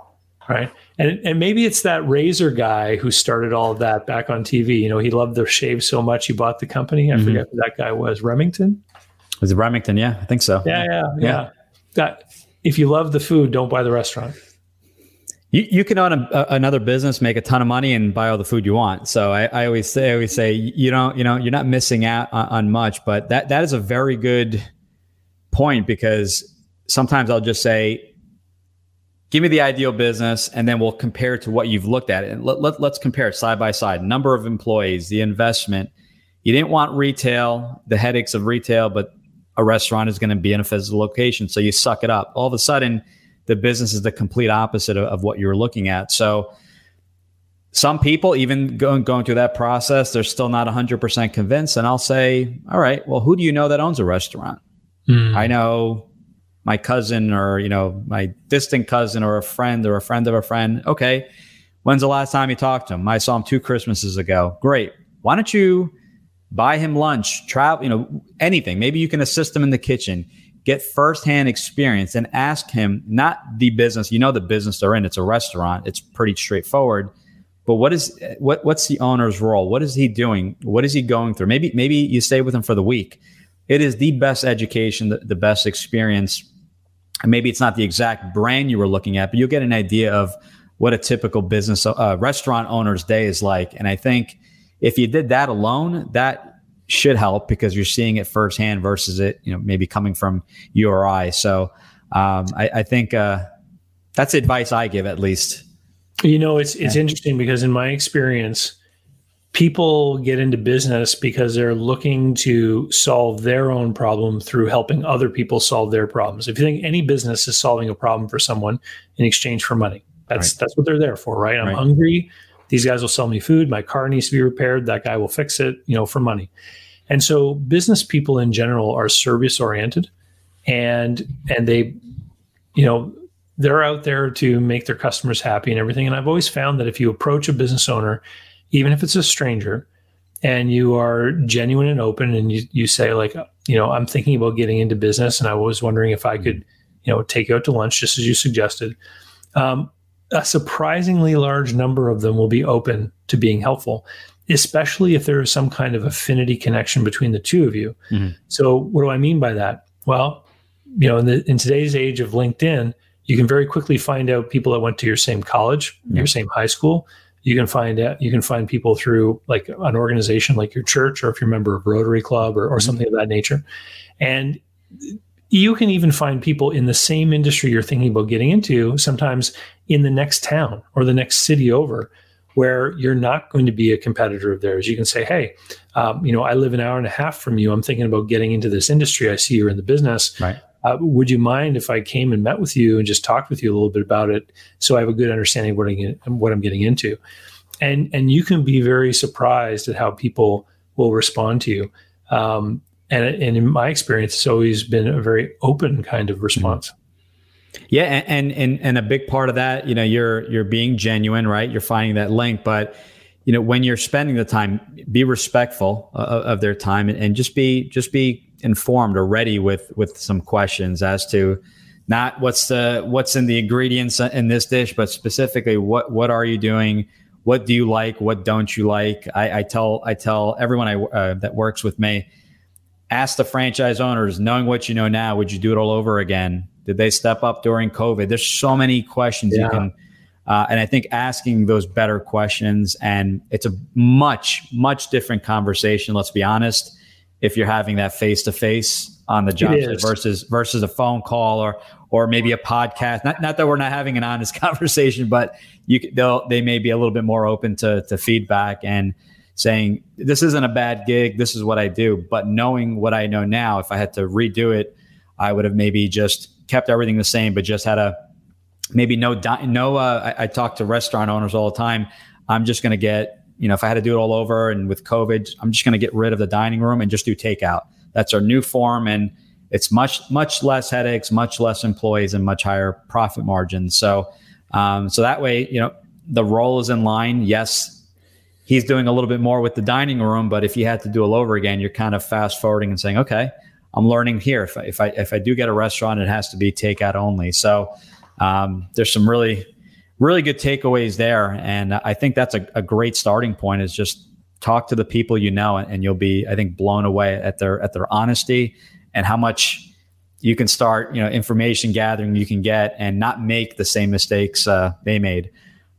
Right. 0.46 0.70
And, 0.98 1.18
and 1.24 1.38
maybe 1.38 1.64
it's 1.64 1.80
that 1.80 2.06
razor 2.06 2.50
guy 2.50 2.96
who 2.96 3.10
started 3.10 3.54
all 3.54 3.72
of 3.72 3.78
that 3.78 4.06
back 4.06 4.28
on 4.28 4.44
TV. 4.44 4.80
You 4.80 4.90
know, 4.90 4.98
he 4.98 5.10
loved 5.10 5.34
the 5.34 5.46
shave 5.46 5.82
so 5.82 6.02
much 6.02 6.26
he 6.26 6.34
bought 6.34 6.58
the 6.58 6.66
company. 6.66 7.10
I 7.10 7.16
mm-hmm. 7.16 7.24
forget 7.24 7.46
who 7.50 7.56
that 7.56 7.78
guy 7.78 7.90
was. 7.90 8.20
Remington? 8.20 8.84
Was 9.40 9.50
it 9.50 9.56
Remington? 9.56 9.96
Yeah, 9.96 10.18
I 10.20 10.26
think 10.26 10.42
so. 10.42 10.62
Yeah, 10.66 10.84
yeah, 10.84 10.90
yeah. 10.90 11.26
yeah. 11.26 11.50
That 11.94 12.24
if 12.64 12.78
you 12.78 12.86
love 12.86 13.12
the 13.12 13.20
food, 13.20 13.50
don't 13.50 13.70
buy 13.70 13.82
the 13.82 13.92
restaurant. 13.92 14.36
You, 15.52 15.66
you 15.70 15.82
can 15.82 15.96
own 15.96 16.12
a, 16.12 16.28
a, 16.32 16.46
another 16.50 16.80
business, 16.80 17.22
make 17.22 17.38
a 17.38 17.40
ton 17.40 17.62
of 17.62 17.68
money, 17.68 17.94
and 17.94 18.12
buy 18.12 18.28
all 18.28 18.36
the 18.36 18.44
food 18.44 18.66
you 18.66 18.74
want. 18.74 19.08
So 19.08 19.32
I, 19.32 19.44
I 19.46 19.64
always 19.64 19.90
say, 19.90 20.10
I 20.10 20.14
always 20.14 20.34
say, 20.34 20.52
you 20.52 20.90
don't, 20.90 21.16
you 21.16 21.24
know, 21.24 21.38
you're 21.38 21.50
not 21.50 21.64
missing 21.64 22.04
out 22.04 22.28
on, 22.30 22.48
on 22.48 22.70
much. 22.70 23.02
But 23.06 23.30
that 23.30 23.48
that 23.48 23.64
is 23.64 23.72
a 23.72 23.80
very 23.80 24.18
good 24.18 24.62
point 25.50 25.86
because 25.86 26.44
sometimes 26.88 27.30
I'll 27.30 27.40
just 27.40 27.62
say, 27.62 28.09
give 29.30 29.42
me 29.42 29.48
the 29.48 29.60
ideal 29.60 29.92
business 29.92 30.48
and 30.48 30.68
then 30.68 30.78
we'll 30.78 30.92
compare 30.92 31.38
to 31.38 31.50
what 31.50 31.68
you've 31.68 31.86
looked 31.86 32.10
at. 32.10 32.24
And 32.24 32.44
let, 32.44 32.60
let, 32.60 32.80
let's 32.80 32.98
compare 32.98 33.28
it 33.28 33.34
side 33.34 33.58
by 33.58 33.70
side. 33.70 34.02
Number 34.02 34.34
of 34.34 34.44
employees 34.44 35.08
the 35.08 35.20
investment. 35.20 35.90
You 36.42 36.52
didn't 36.52 36.70
want 36.70 36.92
retail 36.92 37.82
the 37.86 37.96
headaches 37.96 38.34
of 38.34 38.44
retail 38.44 38.90
but 38.90 39.12
a 39.56 39.64
restaurant 39.64 40.08
is 40.08 40.18
going 40.18 40.30
to 40.30 40.36
be 40.36 40.52
in 40.52 40.60
a 40.60 40.64
physical 40.64 40.98
location 40.98 41.48
so 41.48 41.60
you 41.60 41.72
suck 41.72 42.02
it 42.02 42.10
up. 42.10 42.32
All 42.34 42.46
of 42.46 42.52
a 42.52 42.58
sudden 42.58 43.02
the 43.46 43.56
business 43.56 43.92
is 43.92 44.02
the 44.02 44.12
complete 44.12 44.48
opposite 44.48 44.96
of, 44.96 45.04
of 45.04 45.22
what 45.22 45.38
you're 45.38 45.56
looking 45.56 45.88
at. 45.88 46.10
So 46.10 46.52
some 47.72 47.98
people 47.98 48.34
even 48.34 48.76
going 48.76 49.04
going 49.04 49.24
through 49.24 49.36
that 49.36 49.54
process 49.54 50.12
they're 50.12 50.24
still 50.24 50.48
not 50.48 50.66
100% 50.66 51.32
convinced 51.32 51.76
and 51.76 51.86
i'll 51.86 51.98
say 51.98 52.58
all 52.68 52.80
right 52.80 53.06
well 53.06 53.20
who 53.20 53.36
do 53.36 53.44
you 53.44 53.52
know 53.52 53.68
that 53.68 53.78
owns 53.78 54.00
a 54.00 54.04
restaurant? 54.04 54.60
Mm. 55.08 55.36
i 55.36 55.46
know 55.46 56.09
my 56.64 56.76
cousin 56.76 57.32
or 57.32 57.58
you 57.58 57.68
know 57.68 58.02
my 58.06 58.26
distant 58.48 58.86
cousin 58.88 59.22
or 59.22 59.36
a 59.36 59.42
friend 59.42 59.86
or 59.86 59.96
a 59.96 60.02
friend 60.02 60.26
of 60.26 60.34
a 60.34 60.42
friend 60.42 60.82
okay 60.86 61.28
when's 61.82 62.00
the 62.00 62.08
last 62.08 62.32
time 62.32 62.50
you 62.50 62.56
talked 62.56 62.88
to 62.88 62.94
him? 62.94 63.08
I 63.08 63.18
saw 63.18 63.36
him 63.36 63.42
two 63.42 63.60
christmases 63.60 64.16
ago. 64.16 64.58
Great. 64.60 64.92
Why 65.22 65.34
don't 65.34 65.52
you 65.52 65.92
buy 66.52 66.78
him 66.78 66.96
lunch 66.96 67.46
travel 67.46 67.84
you 67.84 67.90
know 67.90 68.22
anything. 68.40 68.78
Maybe 68.78 68.98
you 68.98 69.08
can 69.08 69.20
assist 69.20 69.54
him 69.54 69.62
in 69.62 69.70
the 69.70 69.78
kitchen. 69.78 70.28
Get 70.64 70.82
firsthand 70.82 71.48
experience 71.48 72.14
and 72.14 72.28
ask 72.34 72.70
him 72.70 73.02
not 73.06 73.38
the 73.56 73.70
business 73.70 74.12
you 74.12 74.18
know 74.18 74.30
the 74.30 74.40
business 74.40 74.80
they're 74.80 74.94
in 74.94 75.06
it's 75.06 75.16
a 75.16 75.22
restaurant 75.22 75.86
it's 75.86 76.00
pretty 76.00 76.36
straightforward 76.36 77.08
but 77.66 77.76
what 77.76 77.92
is 77.92 78.18
what 78.38 78.64
what's 78.64 78.88
the 78.88 78.98
owner's 79.00 79.40
role? 79.40 79.68
What 79.68 79.82
is 79.82 79.94
he 79.94 80.08
doing? 80.08 80.56
What 80.62 80.84
is 80.84 80.92
he 80.92 81.02
going 81.02 81.34
through? 81.34 81.46
Maybe 81.46 81.70
maybe 81.74 81.94
you 81.94 82.20
stay 82.20 82.40
with 82.40 82.54
him 82.54 82.62
for 82.62 82.74
the 82.74 82.82
week 82.82 83.20
it 83.68 83.80
is 83.80 83.96
the 83.96 84.12
best 84.12 84.44
education 84.44 85.08
the, 85.08 85.18
the 85.18 85.36
best 85.36 85.66
experience 85.66 86.50
maybe 87.26 87.50
it's 87.50 87.60
not 87.60 87.76
the 87.76 87.82
exact 87.82 88.32
brand 88.32 88.70
you 88.70 88.78
were 88.78 88.88
looking 88.88 89.18
at, 89.18 89.30
but 89.30 89.38
you'll 89.38 89.48
get 89.48 89.62
an 89.62 89.72
idea 89.72 90.12
of 90.12 90.34
what 90.78 90.94
a 90.94 90.98
typical 90.98 91.42
business 91.42 91.84
uh, 91.84 92.16
restaurant 92.18 92.68
owner's 92.70 93.04
day 93.04 93.26
is 93.26 93.42
like. 93.42 93.74
And 93.74 93.86
I 93.86 93.96
think 93.96 94.38
if 94.80 94.96
you 94.96 95.06
did 95.06 95.28
that 95.28 95.48
alone, 95.48 96.08
that 96.12 96.54
should 96.86 97.16
help 97.16 97.48
because 97.48 97.76
you're 97.76 97.84
seeing 97.84 98.16
it 98.16 98.26
firsthand 98.26 98.82
versus 98.82 99.20
it, 99.20 99.40
you 99.44 99.52
know, 99.52 99.58
maybe 99.58 99.86
coming 99.86 100.14
from 100.14 100.42
URI. 100.72 101.30
So 101.32 101.70
um, 102.12 102.46
I, 102.56 102.70
I, 102.74 102.82
think 102.82 103.14
uh, 103.14 103.44
that's 104.16 104.34
advice 104.34 104.72
I 104.72 104.88
give 104.88 105.06
at 105.06 105.18
least. 105.18 105.62
You 106.24 106.38
know, 106.38 106.58
it's 106.58 106.74
it's 106.74 106.96
interesting 106.96 107.38
because 107.38 107.62
in 107.62 107.70
my 107.70 107.88
experience, 107.88 108.74
people 109.52 110.18
get 110.18 110.38
into 110.38 110.56
business 110.56 111.14
because 111.14 111.54
they're 111.54 111.74
looking 111.74 112.34
to 112.34 112.90
solve 112.92 113.42
their 113.42 113.70
own 113.70 113.92
problem 113.92 114.40
through 114.40 114.66
helping 114.66 115.04
other 115.04 115.28
people 115.28 115.58
solve 115.58 115.90
their 115.90 116.06
problems. 116.06 116.46
If 116.46 116.58
you 116.58 116.64
think 116.64 116.84
any 116.84 117.02
business 117.02 117.48
is 117.48 117.58
solving 117.58 117.88
a 117.88 117.94
problem 117.94 118.28
for 118.28 118.38
someone 118.38 118.78
in 119.16 119.24
exchange 119.24 119.64
for 119.64 119.74
money, 119.74 120.04
that's 120.28 120.54
right. 120.54 120.60
that's 120.60 120.76
what 120.76 120.86
they're 120.86 121.00
there 121.00 121.16
for, 121.16 121.38
right? 121.38 121.58
I'm 121.58 121.66
right. 121.66 121.76
hungry. 121.76 122.30
These 122.68 122.84
guys 122.84 123.02
will 123.02 123.08
sell 123.08 123.26
me 123.26 123.40
food. 123.40 123.68
My 123.68 123.82
car 123.82 124.08
needs 124.08 124.26
to 124.26 124.32
be 124.32 124.42
repaired. 124.42 124.86
That 124.86 125.02
guy 125.02 125.16
will 125.16 125.28
fix 125.28 125.58
it, 125.58 125.76
you 125.86 125.96
know, 125.96 126.06
for 126.06 126.20
money. 126.20 126.48
And 127.08 127.22
so 127.22 127.54
business 127.54 128.04
people 128.04 128.38
in 128.38 128.52
general 128.52 128.92
are 128.92 129.08
service 129.08 129.58
oriented 129.58 130.08
and 130.66 131.26
and 131.48 131.66
they 131.66 131.94
you 132.74 132.84
know 132.84 133.12
they're 133.58 133.82
out 133.82 134.04
there 134.04 134.30
to 134.30 134.60
make 134.60 134.86
their 134.86 134.94
customers 134.94 135.40
happy 135.40 135.70
and 135.70 135.78
everything. 135.78 136.06
And 136.06 136.16
I've 136.16 136.28
always 136.28 136.48
found 136.48 136.80
that 136.80 136.86
if 136.86 136.98
you 136.98 137.10
approach 137.10 137.46
a 137.46 137.52
business 137.52 137.90
owner 137.90 138.22
even 138.70 138.92
if 138.92 139.02
it's 139.02 139.16
a 139.16 139.22
stranger, 139.22 139.88
and 140.42 140.72
you 140.72 140.94
are 140.94 141.32
genuine 141.32 141.88
and 141.88 142.00
open 142.00 142.34
and 142.34 142.50
you, 142.50 142.62
you 142.72 142.86
say 142.86 143.12
like 143.12 143.34
you 143.66 143.76
know 143.76 143.90
i'm 143.90 144.06
thinking 144.06 144.36
about 144.36 144.56
getting 144.56 144.78
into 144.78 144.94
business 144.94 145.40
and 145.40 145.48
i 145.48 145.54
was 145.54 145.82
wondering 145.82 146.10
if 146.10 146.24
i 146.26 146.36
could 146.36 146.64
you 147.04 147.12
know 147.12 147.22
take 147.22 147.48
you 147.48 147.56
out 147.56 147.64
to 147.64 147.72
lunch 147.72 148.00
just 148.00 148.18
as 148.18 148.26
you 148.26 148.34
suggested 148.34 148.96
um, 149.56 149.90
a 150.32 150.44
surprisingly 150.44 151.34
large 151.34 151.74
number 151.74 152.08
of 152.08 152.20
them 152.20 152.36
will 152.36 152.48
be 152.48 152.64
open 152.64 153.12
to 153.28 153.36
being 153.36 153.60
helpful 153.60 154.06
especially 154.48 155.14
if 155.14 155.26
there 155.26 155.40
is 155.40 155.50
some 155.50 155.70
kind 155.70 155.94
of 155.94 156.04
affinity 156.04 156.56
connection 156.56 157.04
between 157.04 157.30
the 157.30 157.38
two 157.38 157.68
of 157.68 157.74
you. 157.76 157.94
Mm-hmm. 158.10 158.34
so 158.48 158.76
what 158.76 159.02
do 159.02 159.10
i 159.10 159.18
mean 159.18 159.38
by 159.38 159.52
that? 159.52 159.86
Well 160.06 160.44
you 160.98 161.08
know 161.08 161.18
in, 161.18 161.26
the, 161.26 161.48
in 161.48 161.58
today's 161.58 161.94
age 161.94 162.18
of 162.20 162.30
linkedin 162.30 162.94
you 163.26 163.36
can 163.36 163.46
very 163.46 163.64
quickly 163.64 163.96
find 163.96 164.28
out 164.28 164.50
people 164.50 164.72
that 164.72 164.80
went 164.80 164.98
to 164.98 165.06
your 165.06 165.16
same 165.16 165.42
college 165.42 166.00
your 166.10 166.26
same 166.26 166.48
high 166.48 166.66
school 166.66 167.06
you 167.42 167.56
can 167.56 167.66
find 167.66 167.98
out, 167.98 168.20
you 168.20 168.30
can 168.30 168.42
find 168.42 168.68
people 168.68 168.94
through 168.94 169.40
like 169.46 169.68
an 169.68 169.96
organization 169.96 170.56
like 170.56 170.74
your 170.74 170.84
church, 170.84 171.24
or 171.24 171.30
if 171.30 171.40
you're 171.40 171.48
a 171.48 171.50
member 171.50 171.74
of 171.74 171.86
Rotary 171.86 172.22
Club 172.22 172.56
or, 172.56 172.66
or 172.66 172.78
mm-hmm. 172.78 172.86
something 172.86 173.06
of 173.06 173.12
that 173.14 173.28
nature. 173.28 173.64
And 174.20 174.60
you 175.48 175.74
can 175.74 175.90
even 175.90 176.12
find 176.12 176.42
people 176.42 176.70
in 176.70 176.86
the 176.86 176.94
same 176.94 177.32
industry 177.32 177.70
you're 177.70 177.82
thinking 177.82 178.10
about 178.10 178.28
getting 178.28 178.50
into, 178.50 178.96
sometimes 178.98 179.52
in 179.88 180.02
the 180.02 180.10
next 180.10 180.44
town 180.44 180.82
or 180.94 181.04
the 181.04 181.14
next 181.14 181.38
city 181.38 181.72
over, 181.72 182.10
where 182.54 182.92
you're 182.98 183.14
not 183.14 183.50
going 183.50 183.66
to 183.66 183.72
be 183.72 183.92
a 183.92 183.98
competitor 183.98 184.52
of 184.52 184.60
theirs. 184.60 184.86
You 184.86 184.96
can 184.96 185.04
say, 185.04 185.24
"Hey, 185.24 185.54
um, 185.94 186.24
you 186.24 186.32
know, 186.32 186.42
I 186.42 186.54
live 186.54 186.74
an 186.74 186.80
hour 186.80 186.98
and 186.98 187.06
a 187.06 187.10
half 187.10 187.36
from 187.36 187.58
you. 187.58 187.72
I'm 187.72 187.82
thinking 187.82 188.04
about 188.04 188.28
getting 188.28 188.52
into 188.52 188.68
this 188.68 188.90
industry. 188.90 189.30
I 189.30 189.36
see 189.36 189.54
you're 189.54 189.70
in 189.70 189.76
the 189.76 189.82
business. 189.82 190.38
Right. 190.40 190.58
Uh, 190.82 190.96
would 191.00 191.30
you 191.30 191.38
mind 191.38 191.76
if 191.76 191.90
I 191.90 192.00
came 192.00 192.32
and 192.32 192.42
met 192.42 192.60
with 192.60 192.76
you 192.76 192.98
and 192.98 193.06
just 193.06 193.24
talked 193.24 193.50
with 193.50 193.62
you 193.62 193.72
a 193.72 193.74
little 193.74 193.90
bit 193.90 194.02
about 194.02 194.30
it, 194.30 194.50
so 194.78 194.96
I 194.96 195.00
have 195.00 195.08
a 195.08 195.14
good 195.14 195.30
understanding 195.30 195.72
of 195.72 195.76
what, 195.76 195.88
I 195.88 196.16
what 196.30 196.52
I'm 196.52 196.60
getting 196.60 196.82
into? 196.82 197.16
And 197.80 198.10
and 198.12 198.30
you 198.30 198.44
can 198.44 198.64
be 198.64 198.80
very 198.80 199.12
surprised 199.12 199.88
at 199.88 199.96
how 199.96 200.10
people 200.10 200.66
will 200.96 201.12
respond 201.12 201.62
to 201.62 201.70
you. 201.70 201.90
Um, 202.30 202.82
and 203.10 203.24
and 203.24 203.56
in 203.56 203.66
my 203.66 203.88
experience, 203.88 204.34
it's 204.34 204.46
always 204.46 204.82
been 204.84 205.08
a 205.08 205.20
very 205.20 205.52
open 205.62 206.02
kind 206.02 206.30
of 206.30 206.42
response. 206.42 206.92
Yeah, 207.88 208.04
and 208.26 208.52
and 208.52 208.80
and 208.80 208.98
a 208.98 209.02
big 209.02 209.26
part 209.26 209.48
of 209.48 209.54
that, 209.56 209.86
you 209.86 209.94
know, 209.94 210.02
you're 210.02 210.50
you're 210.50 210.64
being 210.64 210.96
genuine, 210.96 211.46
right? 211.46 211.70
You're 211.70 211.80
finding 211.80 212.14
that 212.16 212.30
link, 212.30 212.64
but 212.64 212.94
you 213.44 213.52
know, 213.52 213.60
when 213.60 213.82
you're 213.82 213.96
spending 213.96 214.36
the 214.36 214.44
time, 214.44 214.80
be 215.10 215.24
respectful 215.24 216.10
of, 216.14 216.42
of 216.44 216.60
their 216.60 216.74
time, 216.74 217.08
and, 217.08 217.18
and 217.18 217.34
just 217.36 217.54
be 217.54 217.88
just 217.88 218.12
be 218.12 218.46
informed 218.62 219.16
or 219.16 219.26
ready 219.26 219.58
with 219.58 219.90
with 219.96 220.16
some 220.16 220.40
questions 220.40 221.02
as 221.02 221.26
to 221.30 221.62
not 222.06 222.40
what's 222.40 222.68
the 222.68 223.02
what's 223.06 223.36
in 223.36 223.46
the 223.46 223.58
ingredients 223.58 224.20
in 224.20 224.48
this 224.48 224.66
dish, 224.66 224.94
but 224.94 225.08
specifically 225.10 225.76
what 225.76 226.12
what 226.12 226.30
are 226.30 226.44
you 226.44 226.58
doing? 226.58 227.08
What 227.44 227.66
do 227.66 227.72
you 227.72 227.88
like? 227.88 228.20
What 228.20 228.44
don't 228.44 228.76
you 228.76 228.86
like? 228.86 229.26
I, 229.34 229.60
I 229.60 229.62
tell 229.62 230.02
I 230.04 230.14
tell 230.14 230.56
everyone 230.58 230.88
I, 230.88 231.02
uh, 231.02 231.34
that 231.34 231.54
works 231.54 231.82
with 231.82 231.98
me, 231.98 232.28
ask 233.10 233.36
the 233.36 233.44
franchise 233.44 234.00
owners, 234.00 234.38
knowing 234.38 234.66
what 234.66 234.88
you 234.88 234.94
know 234.94 235.08
now, 235.08 235.36
would 235.36 235.50
you 235.50 235.58
do 235.58 235.72
it 235.72 235.78
all 235.78 235.90
over 235.90 236.18
again? 236.18 236.68
Did 236.84 236.96
they 236.96 237.10
step 237.10 237.42
up 237.42 237.62
during 237.62 237.90
COVID? 237.90 238.28
There's 238.28 238.46
so 238.46 238.76
many 238.76 239.02
questions 239.02 239.56
yeah. 239.56 239.64
you 239.64 239.70
can. 239.70 239.94
Uh, 240.50 240.66
and 240.68 240.80
I 240.80 240.86
think 240.86 241.06
asking 241.12 241.66
those 241.66 241.86
better 241.86 242.18
questions, 242.18 242.96
and 243.00 243.40
it's 243.52 243.66
a 243.66 243.70
much, 243.94 244.66
much 244.72 245.08
different 245.10 245.44
conversation. 245.44 246.12
Let's 246.12 246.32
be 246.32 246.42
honest 246.42 246.98
if 247.40 247.56
you're 247.56 247.68
having 247.68 247.94
that 247.96 248.12
face 248.14 248.42
to 248.42 248.52
face 248.52 249.16
on 249.28 249.44
the 249.44 249.52
job 249.52 249.76
versus 250.00 250.42
versus 250.42 250.82
a 250.82 250.88
phone 250.88 251.22
call 251.22 251.60
or 251.60 251.80
or 252.10 252.26
maybe 252.26 252.50
a 252.50 252.58
podcast. 252.58 253.24
Not 253.24 253.40
not 253.40 253.58
that 253.58 253.68
we're 253.68 253.76
not 253.76 253.92
having 253.92 254.16
an 254.16 254.24
honest 254.24 254.52
conversation, 254.60 255.28
but 255.28 255.54
you 255.86 256.00
they'll 256.14 256.48
they 256.48 256.62
may 256.62 256.80
be 256.80 256.90
a 256.90 256.96
little 256.96 257.12
bit 257.12 257.22
more 257.22 257.46
open 257.46 257.76
to 257.76 258.02
to 258.08 258.18
feedback 258.18 258.80
and 258.82 259.14
saying 259.54 260.02
this 260.16 260.42
isn't 260.42 260.64
a 260.64 260.68
bad 260.68 261.04
gig. 261.06 261.38
This 261.38 261.54
is 261.54 261.62
what 261.62 261.78
I 261.78 261.86
do. 261.86 262.26
But 262.28 262.48
knowing 262.48 262.96
what 262.96 263.14
I 263.14 263.28
know 263.28 263.44
now, 263.44 263.78
if 263.78 263.92
I 263.92 263.98
had 263.98 264.14
to 264.14 264.22
redo 264.22 264.76
it, 264.76 264.96
I 265.38 265.52
would 265.52 265.64
have 265.64 265.76
maybe 265.76 266.08
just 266.08 266.48
kept 266.66 266.90
everything 266.90 267.18
the 267.18 267.22
same, 267.24 267.54
but 267.54 267.62
just 267.62 267.84
had 267.84 267.98
a 267.98 268.16
maybe 268.94 269.16
no 269.16 269.40
no. 269.64 269.96
Uh, 269.96 270.34
I, 270.38 270.44
I 270.44 270.46
talk 270.46 270.76
to 270.76 270.84
restaurant 270.84 271.30
owners 271.30 271.54
all 271.54 271.70
the 271.70 271.76
time. 271.76 272.06
I'm 272.48 272.64
just 272.64 272.82
going 272.82 272.92
to 272.92 272.96
get 272.96 273.40
you 273.60 273.68
know, 273.68 273.74
if 273.74 273.84
I 273.84 273.88
had 273.88 273.94
to 273.94 274.00
do 274.00 274.14
it 274.14 274.16
all 274.16 274.32
over 274.32 274.70
and 274.70 274.88
with 274.88 275.04
COVID, 275.04 275.54
I'm 275.60 275.70
just 275.70 275.84
going 275.84 275.92
to 275.92 275.98
get 275.98 276.12
rid 276.14 276.32
of 276.32 276.38
the 276.38 276.46
dining 276.46 276.80
room 276.80 277.02
and 277.02 277.10
just 277.10 277.26
do 277.26 277.36
takeout. 277.36 277.82
That's 278.14 278.32
our 278.32 278.40
new 278.40 278.62
form. 278.62 279.06
And 279.06 279.30
it's 279.70 279.92
much, 279.92 280.18
much 280.30 280.62
less 280.62 280.88
headaches, 280.88 281.30
much 281.30 281.60
less 281.60 281.84
employees 281.84 282.32
and 282.32 282.42
much 282.42 282.62
higher 282.62 282.94
profit 283.10 283.44
margins. 283.44 283.98
So, 283.98 284.32
um, 284.70 285.10
so 285.10 285.20
that 285.20 285.42
way, 285.42 285.68
you 285.70 285.78
know, 285.78 285.94
the 286.26 286.42
role 286.42 286.80
is 286.80 286.88
in 286.88 287.04
line. 287.04 287.42
Yes, 287.42 288.02
he's 288.64 288.82
doing 288.82 289.06
a 289.06 289.12
little 289.12 289.28
bit 289.28 289.40
more 289.40 289.60
with 289.60 289.74
the 289.74 289.82
dining 289.82 290.22
room, 290.22 290.48
but 290.48 290.64
if 290.64 290.74
you 290.74 290.86
had 290.86 291.02
to 291.02 291.10
do 291.10 291.22
it 291.22 291.26
all 291.26 291.34
over 291.34 291.54
again, 291.54 291.80
you're 291.80 291.90
kind 291.90 292.14
of 292.14 292.24
fast 292.24 292.62
forwarding 292.62 292.88
and 292.88 292.98
saying, 292.98 293.18
okay, 293.18 293.50
I'm 293.92 294.08
learning 294.08 294.40
here. 294.40 294.62
If 294.62 294.78
I, 294.78 294.82
if 294.84 295.00
I, 295.02 295.08
if 295.08 295.34
I 295.34 295.38
do 295.38 295.54
get 295.54 295.68
a 295.68 295.72
restaurant, 295.72 296.18
it 296.18 296.28
has 296.28 296.48
to 296.48 296.56
be 296.56 296.72
takeout 296.72 297.14
only. 297.14 297.52
So, 297.52 297.94
um, 298.40 298.88
there's 298.94 299.12
some 299.12 299.28
really 299.28 299.66
really 300.20 300.42
good 300.42 300.58
takeaways 300.58 301.16
there. 301.16 301.52
And 301.62 301.94
I 301.94 302.14
think 302.14 302.36
that's 302.36 302.54
a, 302.54 302.68
a 302.76 302.82
great 302.82 303.16
starting 303.16 303.54
point 303.54 303.82
is 303.82 303.92
just 303.92 304.28
talk 304.60 304.86
to 304.88 304.94
the 304.94 305.04
people 305.04 305.38
you 305.38 305.50
know 305.50 305.78
and 305.78 306.04
you'll 306.04 306.14
be, 306.14 306.46
I 306.46 306.54
think, 306.54 306.76
blown 306.76 307.04
away 307.04 307.34
at 307.34 307.58
their 307.58 307.80
at 307.80 307.94
their 307.94 308.12
honesty 308.12 308.76
and 309.14 309.26
how 309.26 309.36
much 309.36 309.88
you 310.40 310.54
can 310.54 310.68
start, 310.68 311.14
you 311.14 311.22
know, 311.22 311.28
information 311.28 311.92
gathering 311.92 312.36
you 312.36 312.46
can 312.46 312.62
get 312.62 312.94
and 312.98 313.18
not 313.18 313.42
make 313.42 313.76
the 313.76 313.84
same 313.84 314.10
mistakes 314.10 314.66
uh, 314.66 314.92
they 315.04 315.18
made. 315.18 315.50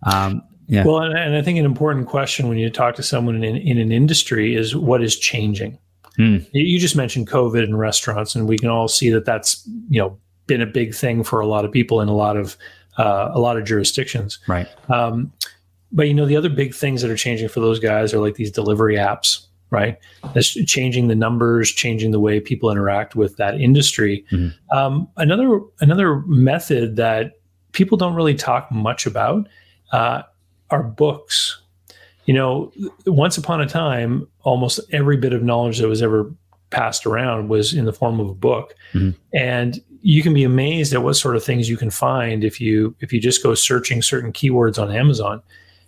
Um, 0.03 0.43
yeah. 0.67 0.85
Well, 0.85 0.99
and, 0.99 1.17
and, 1.17 1.35
I 1.35 1.41
think 1.41 1.59
an 1.59 1.65
important 1.65 2.07
question 2.07 2.47
when 2.47 2.57
you 2.57 2.69
talk 2.69 2.95
to 2.95 3.03
someone 3.03 3.43
in, 3.43 3.57
in 3.57 3.77
an 3.77 3.91
industry 3.91 4.55
is 4.55 4.75
what 4.75 5.03
is 5.03 5.17
changing. 5.17 5.77
Hmm. 6.15 6.37
You 6.53 6.79
just 6.79 6.95
mentioned 6.95 7.27
COVID 7.27 7.63
and 7.63 7.77
restaurants, 7.77 8.35
and 8.35 8.47
we 8.47 8.57
can 8.57 8.69
all 8.69 8.87
see 8.87 9.09
that 9.09 9.25
that's 9.25 9.67
you 9.89 9.99
know 10.01 10.17
been 10.51 10.61
a 10.61 10.65
big 10.65 10.93
thing 10.93 11.23
for 11.23 11.39
a 11.39 11.47
lot 11.47 11.63
of 11.63 11.71
people 11.71 12.01
in 12.01 12.09
a 12.09 12.13
lot 12.13 12.35
of 12.35 12.57
uh, 12.97 13.31
a 13.33 13.39
lot 13.39 13.55
of 13.55 13.63
jurisdictions. 13.63 14.37
Right. 14.47 14.67
Um, 14.89 15.31
but 15.93 16.09
you 16.09 16.13
know, 16.13 16.25
the 16.25 16.35
other 16.35 16.49
big 16.49 16.75
things 16.75 17.01
that 17.01 17.09
are 17.09 17.15
changing 17.15 17.47
for 17.47 17.61
those 17.61 17.79
guys 17.79 18.13
are 18.13 18.19
like 18.19 18.35
these 18.35 18.51
delivery 18.51 18.97
apps, 18.97 19.45
right? 19.69 19.97
That's 20.33 20.49
changing 20.65 21.07
the 21.07 21.15
numbers, 21.15 21.71
changing 21.71 22.11
the 22.11 22.19
way 22.19 22.41
people 22.41 22.69
interact 22.69 23.15
with 23.15 23.37
that 23.37 23.61
industry. 23.61 24.25
Mm-hmm. 24.29 24.77
Um, 24.77 25.07
another 25.15 25.61
another 25.79 26.17
method 26.27 26.97
that 26.97 27.39
people 27.71 27.97
don't 27.97 28.15
really 28.15 28.35
talk 28.35 28.69
much 28.73 29.05
about 29.05 29.47
uh, 29.93 30.23
are 30.69 30.83
books. 30.83 31.61
You 32.25 32.33
know, 32.33 32.73
once 33.05 33.37
upon 33.37 33.61
a 33.61 33.67
time, 33.67 34.27
almost 34.41 34.81
every 34.91 35.15
bit 35.15 35.31
of 35.31 35.43
knowledge 35.43 35.79
that 35.79 35.87
was 35.87 36.01
ever 36.01 36.29
passed 36.71 37.05
around 37.05 37.47
was 37.47 37.73
in 37.73 37.85
the 37.85 37.93
form 37.93 38.19
of 38.19 38.27
a 38.27 38.33
book, 38.33 38.75
mm-hmm. 38.93 39.11
and 39.33 39.81
you 40.01 40.23
can 40.23 40.33
be 40.33 40.43
amazed 40.43 40.93
at 40.93 41.03
what 41.03 41.13
sort 41.13 41.35
of 41.35 41.43
things 41.43 41.69
you 41.69 41.77
can 41.77 41.89
find 41.89 42.43
if 42.43 42.59
you 42.59 42.95
if 42.99 43.13
you 43.13 43.19
just 43.19 43.43
go 43.43 43.53
searching 43.53 44.01
certain 44.01 44.31
keywords 44.33 44.81
on 44.81 44.91
Amazon. 44.91 45.41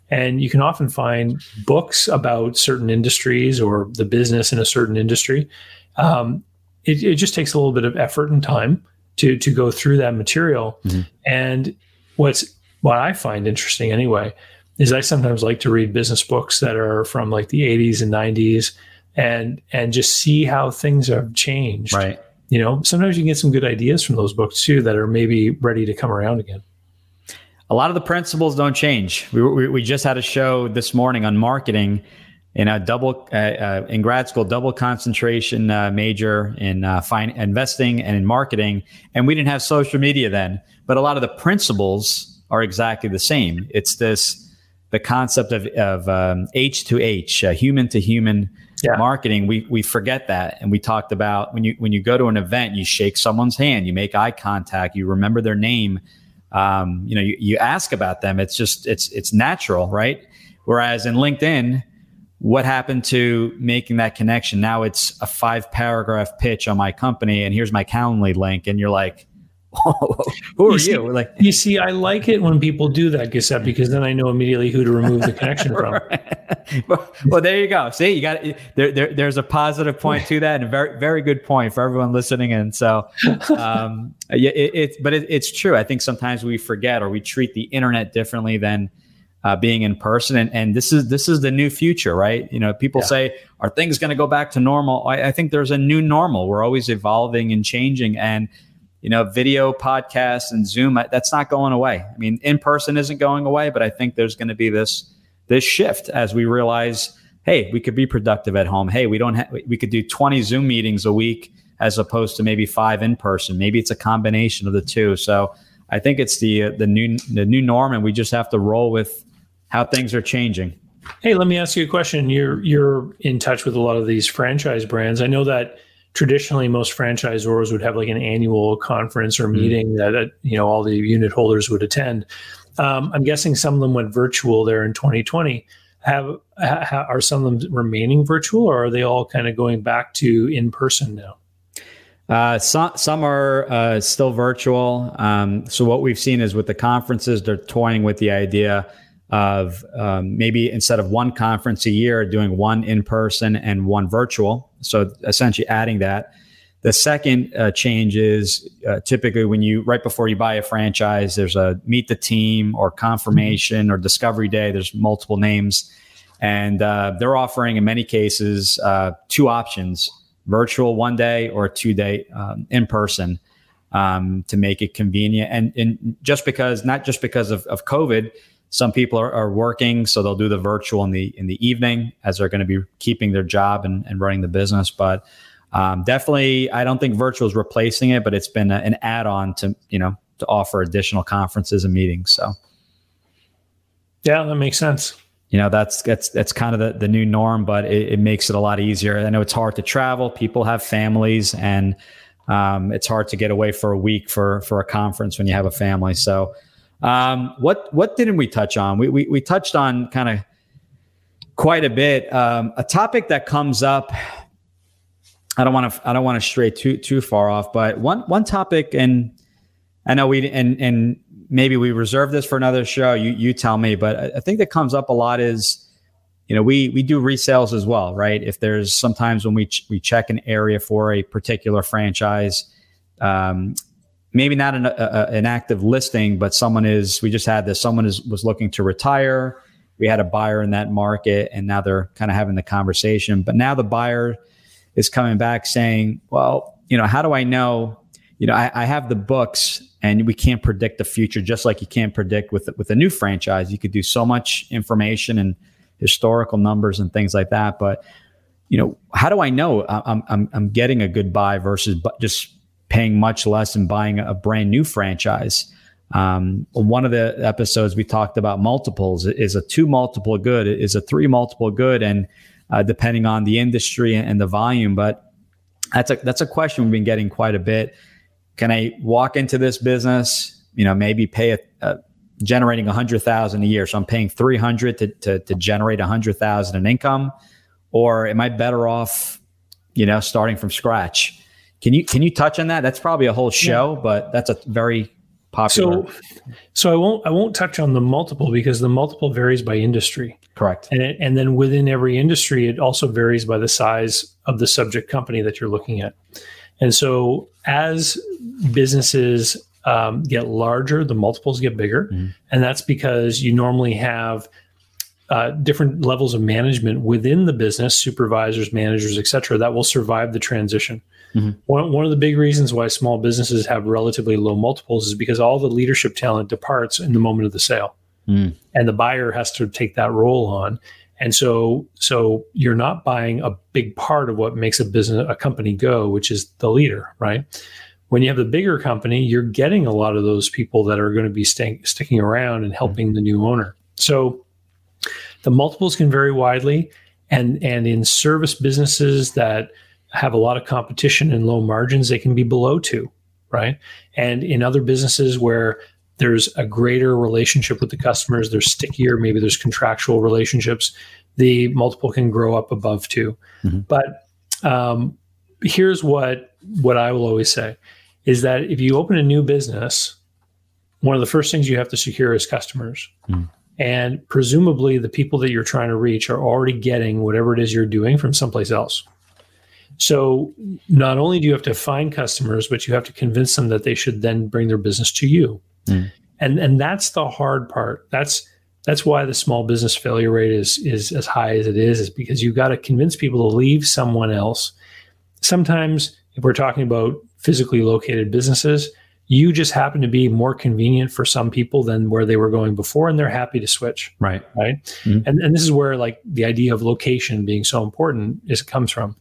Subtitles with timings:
[0.09, 4.95] And you can often find books about certain industries or the business in a certain
[4.95, 5.49] industry.
[5.95, 6.43] Um,
[6.83, 8.83] it, it, just takes a little bit of effort and time
[9.15, 10.77] to to go through that material.
[10.85, 11.01] Mm-hmm.
[11.25, 11.75] And
[12.17, 12.45] what's
[12.81, 14.33] what I find interesting anyway
[14.77, 18.11] is I sometimes like to read business books that are from like the 80s and
[18.11, 18.73] 90s
[19.15, 21.93] and and just see how things have changed.
[21.93, 22.19] Right
[22.53, 25.07] you know, sometimes you can get some good ideas from those books too that are
[25.07, 26.61] maybe ready to come around again.
[27.71, 29.27] A lot of the principles don't change.
[29.33, 32.03] We, we, we just had a show this morning on marketing
[32.53, 37.31] in a double uh, uh, in grad school, double concentration uh, major in uh, fine,
[37.31, 38.83] investing and in marketing,
[39.15, 40.61] and we didn't have social media then.
[40.85, 43.67] But a lot of the principles are exactly the same.
[43.71, 44.39] It's this
[44.91, 48.51] the concept of, of um, H to H, uh, human to human
[48.83, 48.97] yeah.
[48.97, 49.47] marketing.
[49.47, 52.37] We we forget that, and we talked about when you when you go to an
[52.37, 55.99] event, you shake someone's hand, you make eye contact, you remember their name.
[56.51, 58.39] Um, you know, you, you ask about them.
[58.39, 60.23] It's just it's it's natural, right?
[60.65, 61.83] Whereas in LinkedIn,
[62.39, 64.59] what happened to making that connection?
[64.59, 68.79] Now it's a five paragraph pitch on my company, and here's my Calendly link, and
[68.79, 69.27] you're like,
[70.57, 70.79] who are you?
[70.79, 71.11] See, you?
[71.11, 74.29] Like, you see, I like it when people do that, Giuseppe, because then I know
[74.29, 75.99] immediately who to remove the connection from.
[76.87, 77.89] well, well, there you go.
[77.89, 78.43] See, you got
[78.75, 79.13] there, there.
[79.13, 82.53] There's a positive point to that, and a very, very good point for everyone listening.
[82.53, 83.07] And so,
[83.57, 85.75] um, yeah, it, it's but it, it's true.
[85.75, 88.89] I think sometimes we forget or we treat the internet differently than
[89.43, 90.37] uh, being in person.
[90.37, 92.51] And, and this is this is the new future, right?
[92.51, 93.07] You know, people yeah.
[93.07, 96.01] say, "Are things going to go back to normal?" I, I think there's a new
[96.01, 96.47] normal.
[96.47, 98.47] We're always evolving and changing, and
[99.03, 101.97] you know, video podcasts and Zoom, that's not going away.
[101.97, 105.13] I mean, in person isn't going away, but I think there's going to be this
[105.47, 107.11] this shift as we realize,
[107.43, 108.87] hey, we could be productive at home.
[108.87, 112.43] Hey, we don't ha- we could do 20 Zoom meetings a week as opposed to
[112.43, 113.57] maybe five in person.
[113.57, 115.17] Maybe it's a combination of the two.
[115.17, 115.53] So
[115.89, 118.57] I think it's the uh, the new the new norm, and we just have to
[118.57, 119.25] roll with
[119.67, 120.79] how things are changing.
[121.21, 122.29] Hey, let me ask you a question.
[122.29, 125.21] You're you're in touch with a lot of these franchise brands.
[125.21, 125.77] I know that
[126.13, 129.61] traditionally most franchisors would have like an annual conference or mm-hmm.
[129.61, 129.97] meeting mm.
[129.97, 132.25] that, that, you know all the unit holders would attend.
[132.77, 135.65] Um, I'm guessing some of them went virtual there in 2020.
[135.99, 139.81] Have ha, are some of them remaining virtual, or are they all kind of going
[139.81, 141.37] back to in person now?
[142.29, 145.15] Uh, some some are uh, still virtual.
[145.19, 148.91] Um, so what we've seen is with the conferences, they're toying with the idea
[149.29, 154.09] of um, maybe instead of one conference a year, doing one in person and one
[154.09, 154.69] virtual.
[154.83, 156.33] So essentially adding that.
[156.83, 161.35] The second uh, change is uh, typically when you right before you buy a franchise,
[161.35, 164.71] there's a meet the team or confirmation or discovery day.
[164.71, 165.89] There's multiple names,
[166.41, 170.11] and uh, they're offering in many cases uh, two options:
[170.47, 173.39] virtual one day or two day um, in person.
[173.93, 178.31] Um, to make it convenient, and, and just because, not just because of, of COVID,
[178.73, 182.11] some people are, are, working, so they'll do the virtual in the in the evening
[182.23, 184.89] as they're going to be keeping their job and, and running the business.
[184.89, 185.23] But
[185.73, 189.53] um, definitely, I don't think virtual is replacing it, but it's been a, an add-on
[189.55, 192.31] to you know to offer additional conferences and meetings.
[192.31, 192.53] So,
[194.23, 195.13] yeah, that makes sense.
[195.49, 198.49] You know, that's that's that's kind of the, the new norm, but it, it makes
[198.49, 199.19] it a lot easier.
[199.19, 200.31] I know it's hard to travel.
[200.31, 201.95] People have families, and
[202.47, 205.53] um, it's hard to get away for a week for for a conference when you
[205.53, 206.15] have a family.
[206.15, 206.55] So
[207.03, 208.97] um, what what didn't we touch on?
[208.97, 210.39] We we, we touched on kind of
[211.55, 212.33] quite a bit.
[212.33, 214.11] Um, a topic that comes up.
[215.57, 218.21] I don't want to I don't want to stray too too far off, but one
[218.21, 219.31] one topic, and
[220.07, 223.13] I know we and and maybe we reserve this for another show.
[223.13, 225.85] You you tell me, but I think that comes up a lot is
[226.47, 229.85] you know we we do resales as well right if there's sometimes when we ch-
[229.89, 232.69] we check an area for a particular franchise
[233.21, 233.75] um,
[234.33, 238.05] maybe not an, a, an active listing, but someone is, we just had this, someone
[238.05, 239.61] is, was looking to retire.
[239.99, 243.43] We had a buyer in that market and now they're kind of having the conversation.
[243.43, 244.35] But now the buyer
[244.95, 247.99] is coming back saying, well, you know, how do I know?
[248.39, 251.79] You know, I, I have the books and we can't predict the future, just like
[251.79, 253.71] you can't predict with with a new franchise.
[253.71, 255.55] You could do so much information and
[255.97, 257.79] historical numbers and things like that.
[257.79, 258.03] But
[258.67, 262.53] you know, how do I know I'm I'm, I'm getting a good buy versus just
[262.93, 265.65] paying much less and buying a brand new franchise.
[266.13, 270.93] Um, one of the episodes we talked about multiples is a two multiple good, is
[270.93, 272.27] a three multiple good, and
[272.69, 274.93] uh, depending on the industry and the volume.
[274.93, 275.23] But
[275.91, 277.95] that's a that's a question we've been getting quite a bit.
[278.57, 280.63] Can I walk into this business?
[280.75, 281.97] You know, maybe pay a, a
[282.43, 285.99] generating a hundred thousand a year, so I'm paying three hundred to, to to generate
[285.99, 287.31] a hundred thousand in income,
[287.91, 289.41] or am I better off,
[289.95, 291.39] you know, starting from scratch?
[291.83, 292.81] Can you can you touch on that?
[292.81, 294.01] That's probably a whole show, yeah.
[294.01, 295.13] but that's a very
[295.51, 296.07] popular.
[296.07, 296.13] So,
[296.71, 300.39] so I won't I won't touch on the multiple because the multiple varies by industry.
[300.55, 300.87] Correct.
[300.91, 304.67] And it, and then within every industry, it also varies by the size of the
[304.67, 306.15] subject company that you're looking at.
[306.79, 308.17] And so as
[308.71, 312.27] businesses um, get larger, the multiples get bigger, mm-hmm.
[312.49, 314.47] and that's because you normally have
[315.29, 320.31] uh, different levels of management within the business, supervisors, managers, et cetera, that will survive
[320.31, 321.01] the transition.
[321.35, 321.51] Mm-hmm.
[321.65, 325.39] One, one of the big reasons why small businesses have relatively low multiples is because
[325.39, 327.95] all the leadership talent departs in the moment of the sale.
[328.27, 328.55] Mm.
[328.73, 330.79] And the buyer has to take that role on.
[331.19, 335.35] And so, so you're not buying a big part of what makes a business, a
[335.35, 337.45] company go, which is the leader, right?
[338.09, 341.11] When you have the bigger company, you're getting a lot of those people that are
[341.11, 343.75] going to be staying, sticking around and helping the new owner.
[343.95, 344.45] So
[345.43, 346.91] the multiples can vary widely,
[347.29, 349.71] and and in service businesses that
[350.13, 353.11] have a lot of competition and low margins, they can be below two,
[353.51, 353.77] right?
[354.15, 355.79] And in other businesses where
[356.17, 360.95] there's a greater relationship with the customers, they're stickier, maybe there's contractual relationships,
[361.37, 363.79] the multiple can grow up above 2 mm-hmm.
[363.79, 364.27] But
[364.63, 365.17] um,
[365.63, 367.75] here's what what I will always say
[368.25, 370.15] is that if you open a new business,
[371.01, 373.09] one of the first things you have to secure is customers.
[373.29, 373.49] Mm.
[373.79, 377.73] And presumably, the people that you're trying to reach are already getting whatever it is
[377.73, 379.05] you're doing from someplace else.
[379.97, 380.53] So,
[380.89, 383.83] not only do you have to find customers, but you have to convince them that
[383.83, 385.61] they should then bring their business to you.
[385.87, 386.11] Mm.
[386.39, 388.07] And and that's the hard part.
[388.11, 388.47] That's
[388.85, 392.09] that's why the small business failure rate is is as high as it is, is
[392.09, 394.73] because you've got to convince people to leave someone else.
[395.41, 398.89] Sometimes, if we're talking about physically located businesses,
[399.27, 402.75] you just happen to be more convenient for some people than where they were going
[402.75, 405.27] before and they're happy to switch right right mm-hmm.
[405.27, 408.91] and, and this is where like the idea of location being so important is comes
[408.91, 409.15] from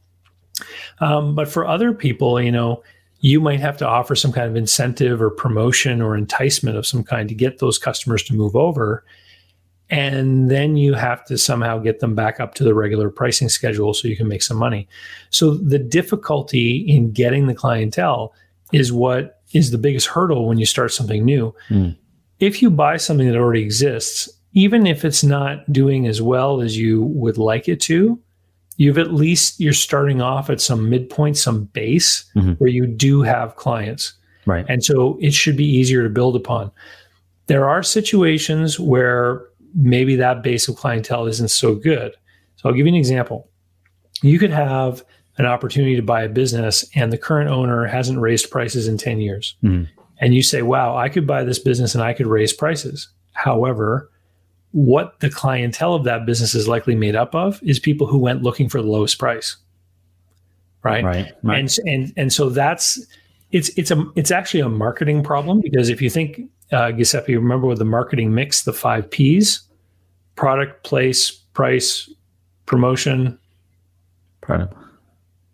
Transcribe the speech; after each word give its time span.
um, 1.00 1.34
but 1.34 1.48
for 1.48 1.66
other 1.66 1.92
people 1.92 2.40
you 2.40 2.52
know 2.52 2.82
you 3.20 3.40
might 3.40 3.60
have 3.60 3.76
to 3.76 3.86
offer 3.86 4.16
some 4.16 4.32
kind 4.32 4.48
of 4.48 4.56
incentive 4.56 5.22
or 5.22 5.30
promotion 5.30 6.02
or 6.02 6.16
enticement 6.16 6.76
of 6.76 6.86
some 6.86 7.04
kind 7.04 7.28
to 7.28 7.34
get 7.34 7.58
those 7.58 7.78
customers 7.78 8.22
to 8.22 8.34
move 8.34 8.56
over 8.56 9.04
and 9.90 10.50
then 10.50 10.76
you 10.76 10.94
have 10.94 11.24
to 11.24 11.36
somehow 11.36 11.78
get 11.78 12.00
them 12.00 12.14
back 12.14 12.40
up 12.40 12.54
to 12.54 12.64
the 12.64 12.74
regular 12.74 13.10
pricing 13.10 13.48
schedule 13.48 13.92
so 13.92 14.08
you 14.08 14.16
can 14.16 14.28
make 14.28 14.42
some 14.42 14.56
money 14.56 14.88
so 15.30 15.54
the 15.54 15.78
difficulty 15.78 16.78
in 16.78 17.12
getting 17.12 17.46
the 17.46 17.54
clientele 17.54 18.34
is 18.72 18.92
what 18.92 19.42
is 19.52 19.70
the 19.70 19.78
biggest 19.78 20.08
hurdle 20.08 20.48
when 20.48 20.58
you 20.58 20.66
start 20.66 20.92
something 20.92 21.24
new. 21.24 21.54
Mm. 21.68 21.96
If 22.40 22.62
you 22.62 22.70
buy 22.70 22.96
something 22.96 23.28
that 23.28 23.36
already 23.36 23.62
exists, 23.62 24.28
even 24.54 24.86
if 24.86 25.04
it's 25.04 25.22
not 25.22 25.70
doing 25.72 26.06
as 26.06 26.20
well 26.20 26.60
as 26.60 26.76
you 26.76 27.02
would 27.02 27.38
like 27.38 27.68
it 27.68 27.80
to, 27.82 28.18
you've 28.76 28.98
at 28.98 29.12
least 29.12 29.60
you're 29.60 29.72
starting 29.72 30.20
off 30.20 30.50
at 30.50 30.60
some 30.60 30.88
midpoint, 30.88 31.36
some 31.36 31.64
base 31.64 32.24
mm-hmm. 32.36 32.52
where 32.52 32.70
you 32.70 32.86
do 32.86 33.22
have 33.22 33.56
clients. 33.56 34.14
Right. 34.46 34.66
And 34.68 34.82
so 34.82 35.18
it 35.20 35.32
should 35.32 35.56
be 35.56 35.66
easier 35.66 36.02
to 36.02 36.08
build 36.08 36.36
upon. 36.36 36.70
There 37.46 37.68
are 37.68 37.82
situations 37.82 38.78
where 38.78 39.44
maybe 39.74 40.16
that 40.16 40.42
base 40.42 40.68
of 40.68 40.76
clientele 40.76 41.26
isn't 41.26 41.50
so 41.50 41.74
good. 41.74 42.14
So 42.56 42.68
I'll 42.68 42.74
give 42.74 42.86
you 42.86 42.92
an 42.92 42.98
example. 42.98 43.48
You 44.22 44.38
could 44.38 44.50
have 44.50 45.04
an 45.38 45.46
opportunity 45.46 45.96
to 45.96 46.02
buy 46.02 46.22
a 46.22 46.28
business 46.28 46.84
and 46.94 47.12
the 47.12 47.18
current 47.18 47.50
owner 47.50 47.86
hasn't 47.86 48.20
raised 48.20 48.50
prices 48.50 48.86
in 48.86 48.98
10 48.98 49.20
years. 49.20 49.56
Mm. 49.62 49.88
And 50.18 50.34
you 50.34 50.42
say, 50.42 50.62
wow, 50.62 50.96
I 50.96 51.08
could 51.08 51.26
buy 51.26 51.42
this 51.42 51.58
business 51.58 51.94
and 51.94 52.04
I 52.04 52.12
could 52.12 52.26
raise 52.26 52.52
prices. 52.52 53.08
However, 53.32 54.10
what 54.72 55.20
the 55.20 55.30
clientele 55.30 55.94
of 55.94 56.04
that 56.04 56.26
business 56.26 56.54
is 56.54 56.66
likely 56.66 56.94
made 56.94 57.14
up 57.14 57.34
of 57.34 57.62
is 57.62 57.78
people 57.78 58.06
who 58.06 58.18
went 58.18 58.42
looking 58.42 58.68
for 58.68 58.82
the 58.82 58.88
lowest 58.88 59.18
price. 59.18 59.56
Right. 60.82 61.04
Right. 61.04 61.32
right. 61.42 61.58
And, 61.60 61.70
and, 61.86 62.12
and 62.16 62.32
so 62.32 62.48
that's, 62.48 63.04
it's, 63.52 63.68
it's 63.78 63.90
a, 63.90 64.04
it's 64.16 64.30
actually 64.30 64.60
a 64.60 64.68
marketing 64.68 65.22
problem 65.22 65.60
because 65.60 65.88
if 65.88 66.02
you 66.02 66.10
think, 66.10 66.40
uh, 66.72 66.90
Giuseppe, 66.90 67.36
remember 67.36 67.66
with 67.66 67.78
the 67.78 67.84
marketing 67.84 68.34
mix, 68.34 68.62
the 68.62 68.72
five 68.72 69.10
P's, 69.10 69.62
product, 70.34 70.84
place, 70.84 71.30
price, 71.30 72.10
promotion, 72.66 73.38
product 74.40 74.74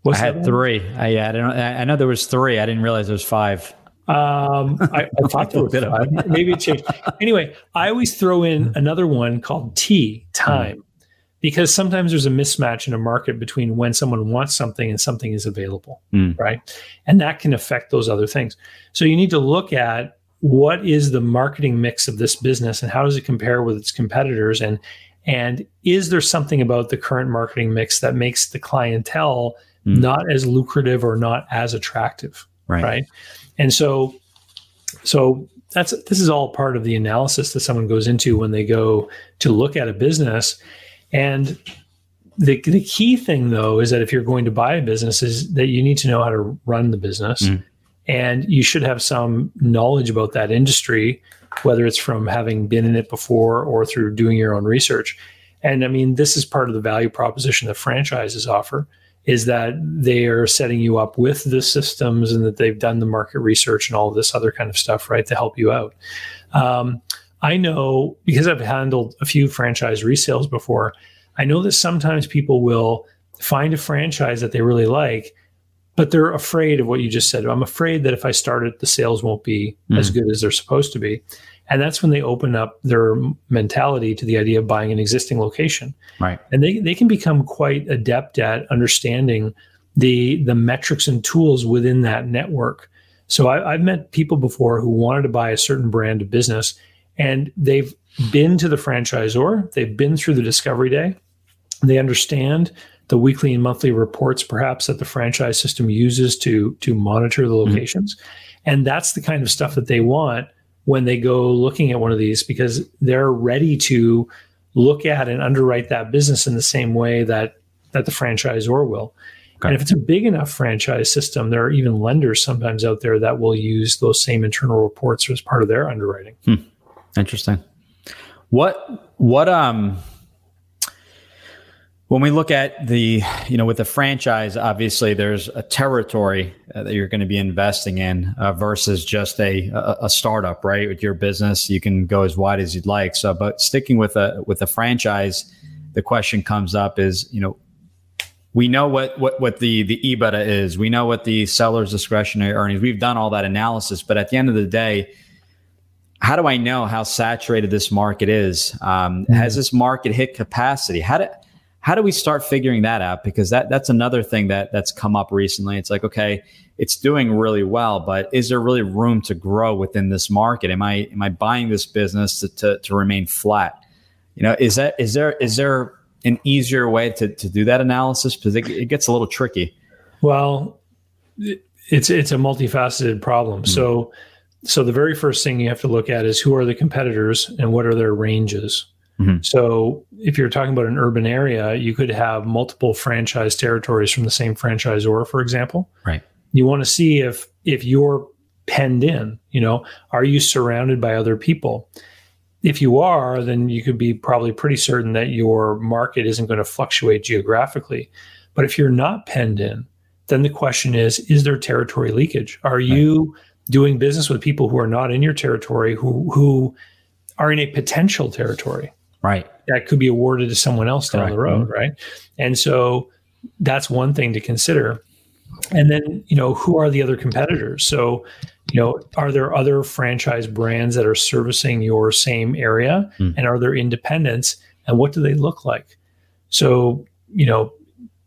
What's 0.03 0.21
I 0.21 0.25
had 0.27 0.45
three. 0.45 0.81
I, 0.97 1.09
yeah, 1.09 1.29
I 1.29 1.33
don't. 1.33 1.51
I 1.51 1.85
know 1.85 1.97
there 1.97 2.07
was 2.07 2.27
three. 2.27 2.59
I 2.59 2.65
didn't 2.65 2.83
realize 2.83 3.09
there 3.09 3.15
was 3.15 3.25
five. 3.25 3.75
Um, 4.09 4.79
I, 4.93 5.09
I 5.23 5.29
thought 5.29 5.51
there 5.51 5.65
was 5.65 5.75
five. 5.75 6.27
Maybe 6.27 6.53
it 6.53 6.61
changed. 6.61 6.85
Anyway, 7.21 7.55
I 7.75 7.91
always 7.91 8.17
throw 8.17 8.43
in 8.43 8.73
another 8.75 9.07
one 9.07 9.41
called 9.41 9.77
T 9.77 10.27
time, 10.33 10.83
because 11.41 11.75
sometimes 11.75 12.11
there's 12.11 12.27
a 12.27 12.31
mismatch 12.31 12.89
in 12.89 12.95
a 12.95 12.99
market 12.99 13.39
between 13.39 13.77
when 13.77 13.93
someone 13.93 14.31
wants 14.31 14.57
something 14.57 14.89
and 14.89 15.01
something 15.01 15.33
is 15.33 15.47
available, 15.47 16.01
mm. 16.13 16.39
right? 16.39 16.61
And 17.07 17.21
that 17.21 17.39
can 17.39 17.53
affect 17.53 17.91
those 17.91 18.09
other 18.09 18.27
things. 18.27 18.57
So 18.93 19.05
you 19.05 19.17
need 19.17 19.31
to 19.31 19.39
look 19.39 19.73
at 19.73 20.19
what 20.41 20.87
is 20.87 21.11
the 21.11 21.21
marketing 21.21 21.81
mix 21.81 22.09
of 22.09 22.19
this 22.19 22.37
business 22.37 22.83
and 22.83 22.91
how 22.91 23.03
does 23.05 23.17
it 23.17 23.23
compare 23.23 23.63
with 23.63 23.77
its 23.77 23.91
competitors 23.91 24.61
and 24.61 24.79
and 25.27 25.67
is 25.85 26.09
there 26.09 26.21
something 26.21 26.63
about 26.63 26.89
the 26.89 26.97
current 26.97 27.29
marketing 27.29 27.75
mix 27.75 28.01
that 28.01 28.15
makes 28.15 28.49
the 28.49 28.59
clientele 28.59 29.57
mm. 29.89 29.99
not 29.99 30.31
as 30.31 30.47
lucrative 30.47 31.05
or 31.05 31.17
not 31.17 31.47
as 31.51 31.75
attractive. 31.75 32.47
Right. 32.69 32.85
Right. 32.85 33.05
And 33.59 33.73
so, 33.73 34.15
so 35.03 35.49
that's 35.73 35.91
this 36.05 36.21
is 36.21 36.29
all 36.29 36.51
part 36.51 36.77
of 36.77 36.85
the 36.85 36.95
analysis 36.95 37.53
that 37.53 37.61
someone 37.61 37.89
goes 37.89 38.07
into 38.07 38.39
when 38.39 38.53
they 38.53 38.65
go 38.65 39.11
to 39.41 39.51
look 39.51 39.77
at 39.77 39.89
a 39.89 39.93
business. 39.93 40.63
And 41.13 41.59
the, 42.39 42.61
the 42.63 42.83
key 42.85 43.17
thing 43.17 43.51
though 43.51 43.81
is 43.81 43.91
that 43.91 44.01
if 44.01 44.13
you're 44.13 44.23
going 44.23 44.45
to 44.45 44.51
buy 44.51 44.77
a 44.77 44.83
business 44.83 45.23
is 45.23 45.53
that 45.55 45.67
you 45.67 45.83
need 45.83 45.99
to 45.99 46.09
know 46.09 46.23
how 46.23 46.31
to 46.31 46.59
run 46.67 46.93
the 46.93 46.97
business 46.97 47.43
mm. 47.43 47.63
and 48.07 48.49
you 48.49 48.63
should 48.63 48.83
have 48.83 49.03
some 49.03 49.51
knowledge 49.57 50.09
about 50.09 50.33
that 50.33 50.51
industry 50.51 51.21
whether 51.63 51.85
it's 51.85 51.99
from 51.99 52.27
having 52.27 52.69
been 52.69 52.85
in 52.85 52.95
it 52.95 53.09
before 53.09 53.65
or 53.65 53.85
through 53.85 54.15
doing 54.15 54.39
your 54.39 54.55
own 54.55 54.65
research 54.65 55.19
and 55.63 55.85
i 55.85 55.89
mean 55.89 56.15
this 56.15 56.37
is 56.37 56.45
part 56.45 56.69
of 56.69 56.75
the 56.75 56.81
value 56.81 57.11
proposition 57.11 57.67
that 57.67 57.75
franchises 57.75 58.47
offer 58.47 58.87
is 59.29 59.45
that 59.45 59.75
they 59.83 60.25
are 60.25 60.47
setting 60.47 60.81
you 60.81 60.97
up 60.97 61.19
with 61.19 61.45
the 61.45 61.61
systems 61.61 62.33
and 62.33 62.47
that 62.47 62.57
they've 62.57 62.79
done 62.79 62.99
the 62.99 63.05
market 63.05 63.41
research 63.41 63.91
and 63.91 63.95
all 63.95 64.09
of 64.09 64.15
this 64.15 64.35
other 64.35 64.51
kind 64.51 64.71
of 64.71 64.79
stuff, 64.79 65.11
right, 65.11 65.27
to 65.27 65.35
help 65.35 65.59
you 65.59 65.71
out. 65.71 65.95
Um, 66.55 67.03
I 67.43 67.59
know 67.59 68.17
because 68.25 68.49
I've 68.49 68.59
handled 68.59 69.17
a 69.21 69.27
few 69.27 69.47
franchise 69.47 70.03
resales 70.03 70.49
before, 70.49 70.95
I 71.37 71.45
know 71.45 71.63
that 71.63 71.73
sometimes 71.73 72.27
people 72.27 72.63
will 72.63 73.07
find 73.39 73.75
a 73.75 73.77
franchise 73.77 74.41
that 74.41 74.53
they 74.53 74.63
really 74.63 74.87
like, 74.87 75.35
but 75.95 76.11
they're 76.11 76.33
afraid 76.33 76.81
of 76.81 76.87
what 76.87 77.01
you 77.01 77.11
just 77.11 77.29
said. 77.29 77.45
I'm 77.45 77.63
afraid 77.63 78.05
that 78.05 78.15
if 78.15 78.25
I 78.25 78.31
start 78.31 78.67
it, 78.67 78.79
the 78.79 78.87
sales 78.87 79.23
won't 79.23 79.45
be 79.45 79.77
mm. 79.91 79.99
as 79.99 80.09
good 80.11 80.31
as 80.31 80.41
they're 80.41 80.51
supposed 80.51 80.91
to 80.95 80.99
be. 80.99 81.23
And 81.71 81.83
that's 81.83 82.03
when 82.03 82.11
they 82.11 82.23
open 82.23 82.57
up 82.57 82.79
their 82.83 83.15
mentality 83.51 84.15
to 84.15 84.25
the 84.25 84.39
idea 84.39 84.59
of 84.59 84.67
buying 84.67 84.91
an 84.91 84.99
existing 84.99 85.39
location. 85.39 85.95
Right. 86.19 86.39
And 86.51 86.63
they, 86.63 86.79
they 86.79 86.95
can 86.95 87.09
become 87.09 87.45
quite 87.45 87.89
adept 87.89 88.39
at 88.39 88.71
understanding 88.71 89.55
the 89.97 90.43
the 90.45 90.55
metrics 90.55 91.09
and 91.09 91.25
tools 91.25 91.67
within 91.67 92.03
that 92.03 92.27
network. 92.27 92.89
So 93.27 93.49
I, 93.49 93.75
I've 93.75 93.81
met 93.81 94.13
people 94.13 94.37
before 94.37 94.81
who 94.81 94.89
wanted 94.89 95.23
to 95.23 95.29
buy 95.29 95.51
a 95.51 95.57
certain 95.57 95.91
brand 95.91 96.23
of 96.23 96.31
business 96.31 96.79
and 97.19 97.53
they've 97.57 97.93
been 98.31 98.57
to 98.59 98.69
the 98.69 98.77
franchisor, 98.77 99.71
they've 99.73 99.97
been 99.97 100.17
through 100.17 100.35
the 100.35 100.43
discovery 100.43 100.89
day, 100.89 101.17
they 101.83 101.99
understand 101.99 102.71
the 103.09 103.19
weekly 103.19 103.53
and 103.53 103.63
monthly 103.63 103.91
reports 103.91 104.43
perhaps 104.43 104.87
that 104.87 104.99
the 104.99 105.05
franchise 105.05 105.59
system 105.61 105.91
uses 105.91 106.39
to 106.39 106.77
to 106.81 106.95
monitor 106.95 107.49
the 107.49 107.55
mm-hmm. 107.55 107.73
locations. 107.73 108.15
Mm-hmm. 108.15 108.71
And 108.71 108.87
that's 108.87 109.13
the 109.13 109.23
kind 109.23 109.43
of 109.43 109.51
stuff 109.51 109.75
that 109.75 109.89
they 109.89 110.01
want 110.01 110.49
when 110.89 111.05
they 111.05 111.19
go 111.19 111.51
looking 111.53 111.91
at 111.93 112.01
one 112.01 112.13
of 112.13 112.19
these 112.19 112.43
because 112.43 112.89
they're 113.03 113.31
ready 113.31 113.77
to 113.77 114.27
look 114.73 115.05
at 115.05 115.29
and 115.29 115.43
underwrite 115.43 115.91
that 115.91 116.11
business 116.11 116.47
in 116.47 116.55
the 116.55 116.63
same 116.63 116.95
way 116.95 117.25
that 117.25 117.57
that 117.93 118.07
the 118.07 118.11
franchisor 118.11 118.89
will. 118.89 119.15
Okay. 119.57 119.69
And 119.69 119.75
if 119.75 119.83
it's 119.83 119.93
a 119.93 119.99
big 119.99 120.25
enough 120.25 120.51
franchise 120.51 121.13
system, 121.13 121.51
there 121.51 121.63
are 121.63 121.71
even 121.71 122.01
lenders 122.01 122.43
sometimes 122.43 122.87
out 122.87 123.03
there 123.03 123.19
that 123.19 123.39
will 123.39 123.55
use 123.55 123.99
those 123.99 124.23
same 124.23 124.45
internal 124.45 124.83
reports 124.83 125.29
as 125.29 125.43
part 125.43 125.61
of 125.61 125.69
their 125.69 125.91
underwriting. 125.91 126.37
Hmm. 126.47 126.55
Interesting. 127.19 127.63
What 128.49 129.13
what 129.19 129.47
um 129.47 129.99
when 132.09 132.23
we 132.23 132.31
look 132.31 132.51
at 132.51 132.87
the, 132.87 133.23
you 133.49 133.59
know, 133.59 133.67
with 133.67 133.77
the 133.77 133.85
franchise, 133.85 134.57
obviously 134.57 135.13
there's 135.13 135.49
a 135.49 135.63
territory 135.63 136.55
uh, 136.75 136.83
that 136.83 136.95
you're 136.95 137.07
going 137.07 137.21
to 137.21 137.27
be 137.27 137.37
investing 137.37 137.99
in 137.99 138.35
uh, 138.39 138.53
versus 138.55 139.05
just 139.05 139.39
a, 139.39 139.69
a, 139.69 139.97
a 140.03 140.11
startup, 140.11 140.65
right? 140.65 140.89
With 140.89 141.03
your 141.03 141.13
business, 141.13 141.69
you 141.69 141.81
can 141.81 142.07
go 142.07 142.23
as 142.23 142.37
wide 142.37 142.61
as 142.61 142.75
you'd 142.75 142.87
like. 142.87 143.15
So, 143.15 143.35
but 143.35 143.61
sticking 143.61 143.99
with 143.99 144.17
a 144.17 144.43
with 144.47 144.63
a 144.63 144.67
franchise, 144.67 145.53
the 145.93 146.01
question 146.01 146.43
comes 146.43 146.75
up 146.75 146.99
is, 146.99 147.29
you 147.31 147.43
know, 147.43 147.59
we 148.55 148.69
know 148.69 148.89
what 148.89 149.19
what 149.19 149.39
what 149.39 149.59
the 149.59 149.83
the 149.83 150.01
EBITDA 150.03 150.47
is. 150.47 150.79
We 150.79 150.89
know 150.89 151.05
what 151.05 151.25
the 151.25 151.45
seller's 151.45 151.91
discretionary 151.91 152.55
earnings. 152.55 152.81
We've 152.81 152.99
done 152.99 153.19
all 153.19 153.31
that 153.31 153.45
analysis, 153.45 154.03
but 154.03 154.17
at 154.17 154.31
the 154.31 154.39
end 154.39 154.49
of 154.49 154.55
the 154.55 154.67
day, 154.67 155.13
how 156.21 156.37
do 156.37 156.47
I 156.47 156.57
know 156.57 156.87
how 156.87 157.03
saturated 157.03 157.71
this 157.71 157.93
market 157.93 158.31
is? 158.31 158.73
Um, 158.81 159.25
mm-hmm. 159.25 159.35
Has 159.35 159.55
this 159.55 159.75
market 159.75 160.13
hit 160.13 160.33
capacity? 160.33 161.01
How 161.01 161.19
do 161.19 161.27
how 161.89 161.95
do 161.95 162.03
we 162.03 162.13
start 162.13 162.45
figuring 162.45 162.83
that 162.83 163.01
out? 163.01 163.25
Because 163.25 163.49
that 163.49 163.71
that's 163.71 163.89
another 163.89 164.23
thing 164.23 164.49
that 164.49 164.71
that's 164.73 164.93
come 164.93 165.17
up 165.17 165.33
recently. 165.33 165.79
It's 165.79 165.89
like 165.89 166.05
okay, 166.05 166.43
it's 166.77 166.97
doing 166.97 167.33
really 167.33 167.63
well, 167.63 167.99
but 167.99 168.29
is 168.31 168.51
there 168.51 168.61
really 168.61 168.83
room 168.83 169.23
to 169.23 169.35
grow 169.35 169.75
within 169.75 170.11
this 170.11 170.29
market? 170.29 170.71
Am 170.71 170.83
I 170.83 171.09
am 171.11 171.23
I 171.23 171.31
buying 171.31 171.71
this 171.71 171.87
business 171.87 172.41
to 172.41 172.49
to, 172.57 172.79
to 172.81 172.95
remain 172.95 173.27
flat? 173.27 173.83
You 174.35 174.43
know, 174.43 174.55
is 174.59 174.75
that 174.75 174.97
is 174.99 175.15
there 175.15 175.33
is 175.41 175.57
there 175.57 175.95
an 176.27 176.39
easier 176.45 176.91
way 176.91 177.09
to, 177.13 177.35
to 177.35 177.49
do 177.49 177.65
that 177.65 177.81
analysis 177.81 178.37
because 178.37 178.55
it, 178.55 178.69
it 178.69 178.87
gets 178.87 179.07
a 179.07 179.13
little 179.13 179.27
tricky 179.27 179.75
well 180.21 180.81
it's 181.39 182.11
it's 182.11 182.33
a 182.33 182.37
multifaceted 182.37 183.23
problem 183.23 183.63
mm-hmm. 183.63 183.71
so 183.71 184.13
so 184.65 184.83
the 184.83 184.93
very 184.93 185.15
first 185.15 185.45
thing 185.45 185.61
you 185.61 185.69
have 185.69 185.81
to 185.81 185.89
look 185.89 186.11
at 186.11 186.27
is 186.27 186.41
who 186.41 186.55
are 186.55 186.65
the 186.65 186.75
competitors 186.75 187.49
and 187.61 187.73
what 187.73 187.87
are 187.87 187.95
their 187.95 188.13
ranges 188.13 188.87
mm-hmm. 189.21 189.43
so 189.43 190.05
if 190.19 190.39
you're 190.39 190.49
talking 190.49 190.73
about 190.73 190.87
an 190.87 190.99
urban 190.99 191.27
area 191.27 191.75
you 191.75 191.95
could 191.95 192.11
have 192.11 192.47
multiple 192.47 192.95
franchise 192.95 193.57
territories 193.57 194.11
from 194.11 194.25
the 194.25 194.31
same 194.31 194.55
franchisor 194.55 195.27
for 195.27 195.41
example 195.41 195.89
right 196.07 196.23
you 196.53 196.67
want 196.67 196.81
to 196.81 196.87
see 196.87 197.21
if 197.21 197.47
if 197.65 197.85
you're 197.85 198.27
penned 198.67 199.05
in 199.05 199.39
you 199.51 199.61
know 199.61 199.85
are 200.11 200.25
you 200.25 200.41
surrounded 200.41 201.01
by 201.01 201.15
other 201.15 201.37
people 201.37 201.89
if 202.63 202.83
you 202.83 202.99
are, 202.99 203.43
then 203.43 203.69
you 203.69 203.83
could 203.83 203.99
be 203.99 204.15
probably 204.15 204.53
pretty 204.53 204.77
certain 204.77 205.13
that 205.13 205.29
your 205.29 205.79
market 205.79 206.27
isn't 206.27 206.47
going 206.47 206.59
to 206.59 206.65
fluctuate 206.65 207.23
geographically. 207.23 208.11
But 208.55 208.65
if 208.65 208.77
you're 208.77 208.91
not 208.91 209.27
penned 209.27 209.61
in, 209.61 209.87
then 210.27 210.43
the 210.43 210.51
question 210.51 210.95
is 210.95 211.21
is 211.31 211.45
there 211.45 211.57
territory 211.57 212.11
leakage? 212.11 212.59
Are 212.65 212.81
you 212.81 213.35
doing 213.71 213.99
business 213.99 214.29
with 214.29 214.41
people 214.41 214.69
who 214.69 214.79
are 214.79 214.87
not 214.87 215.13
in 215.13 215.23
your 215.23 215.33
territory 215.33 215.95
who 215.95 216.31
who 216.33 216.75
are 217.39 217.53
in 217.53 217.59
a 217.59 217.67
potential 217.69 218.31
territory? 218.31 218.93
Right. 219.23 219.47
That 219.67 219.87
could 219.87 219.99
be 219.99 220.07
awarded 220.07 220.49
to 220.49 220.55
someone 220.55 220.89
else 220.89 221.11
down 221.11 221.31
the 221.31 221.39
road, 221.39 221.69
right? 221.69 221.93
And 222.39 222.59
so 222.59 223.11
that's 223.61 223.91
one 223.91 224.15
thing 224.15 224.33
to 224.33 224.41
consider. 224.41 225.03
And 225.71 225.91
then, 225.91 226.25
you 226.29 226.37
know, 226.37 226.55
who 226.55 226.79
are 226.79 226.89
the 226.89 227.03
other 227.03 227.17
competitors? 227.17 227.85
So 227.85 228.25
you 228.73 228.81
know 228.81 229.01
are 229.17 229.33
there 229.33 229.55
other 229.55 229.83
franchise 229.83 230.47
brands 230.47 230.95
that 230.95 231.07
are 231.07 231.15
servicing 231.15 231.83
your 231.83 232.13
same 232.13 232.55
area 232.55 233.11
mm. 233.19 233.35
and 233.37 233.47
are 233.47 233.59
there 233.59 233.75
independents 233.75 234.57
and 234.87 234.99
what 234.99 235.13
do 235.13 235.21
they 235.23 235.35
look 235.35 235.65
like 235.65 235.97
so 236.49 237.05
you 237.33 237.47
know 237.47 237.73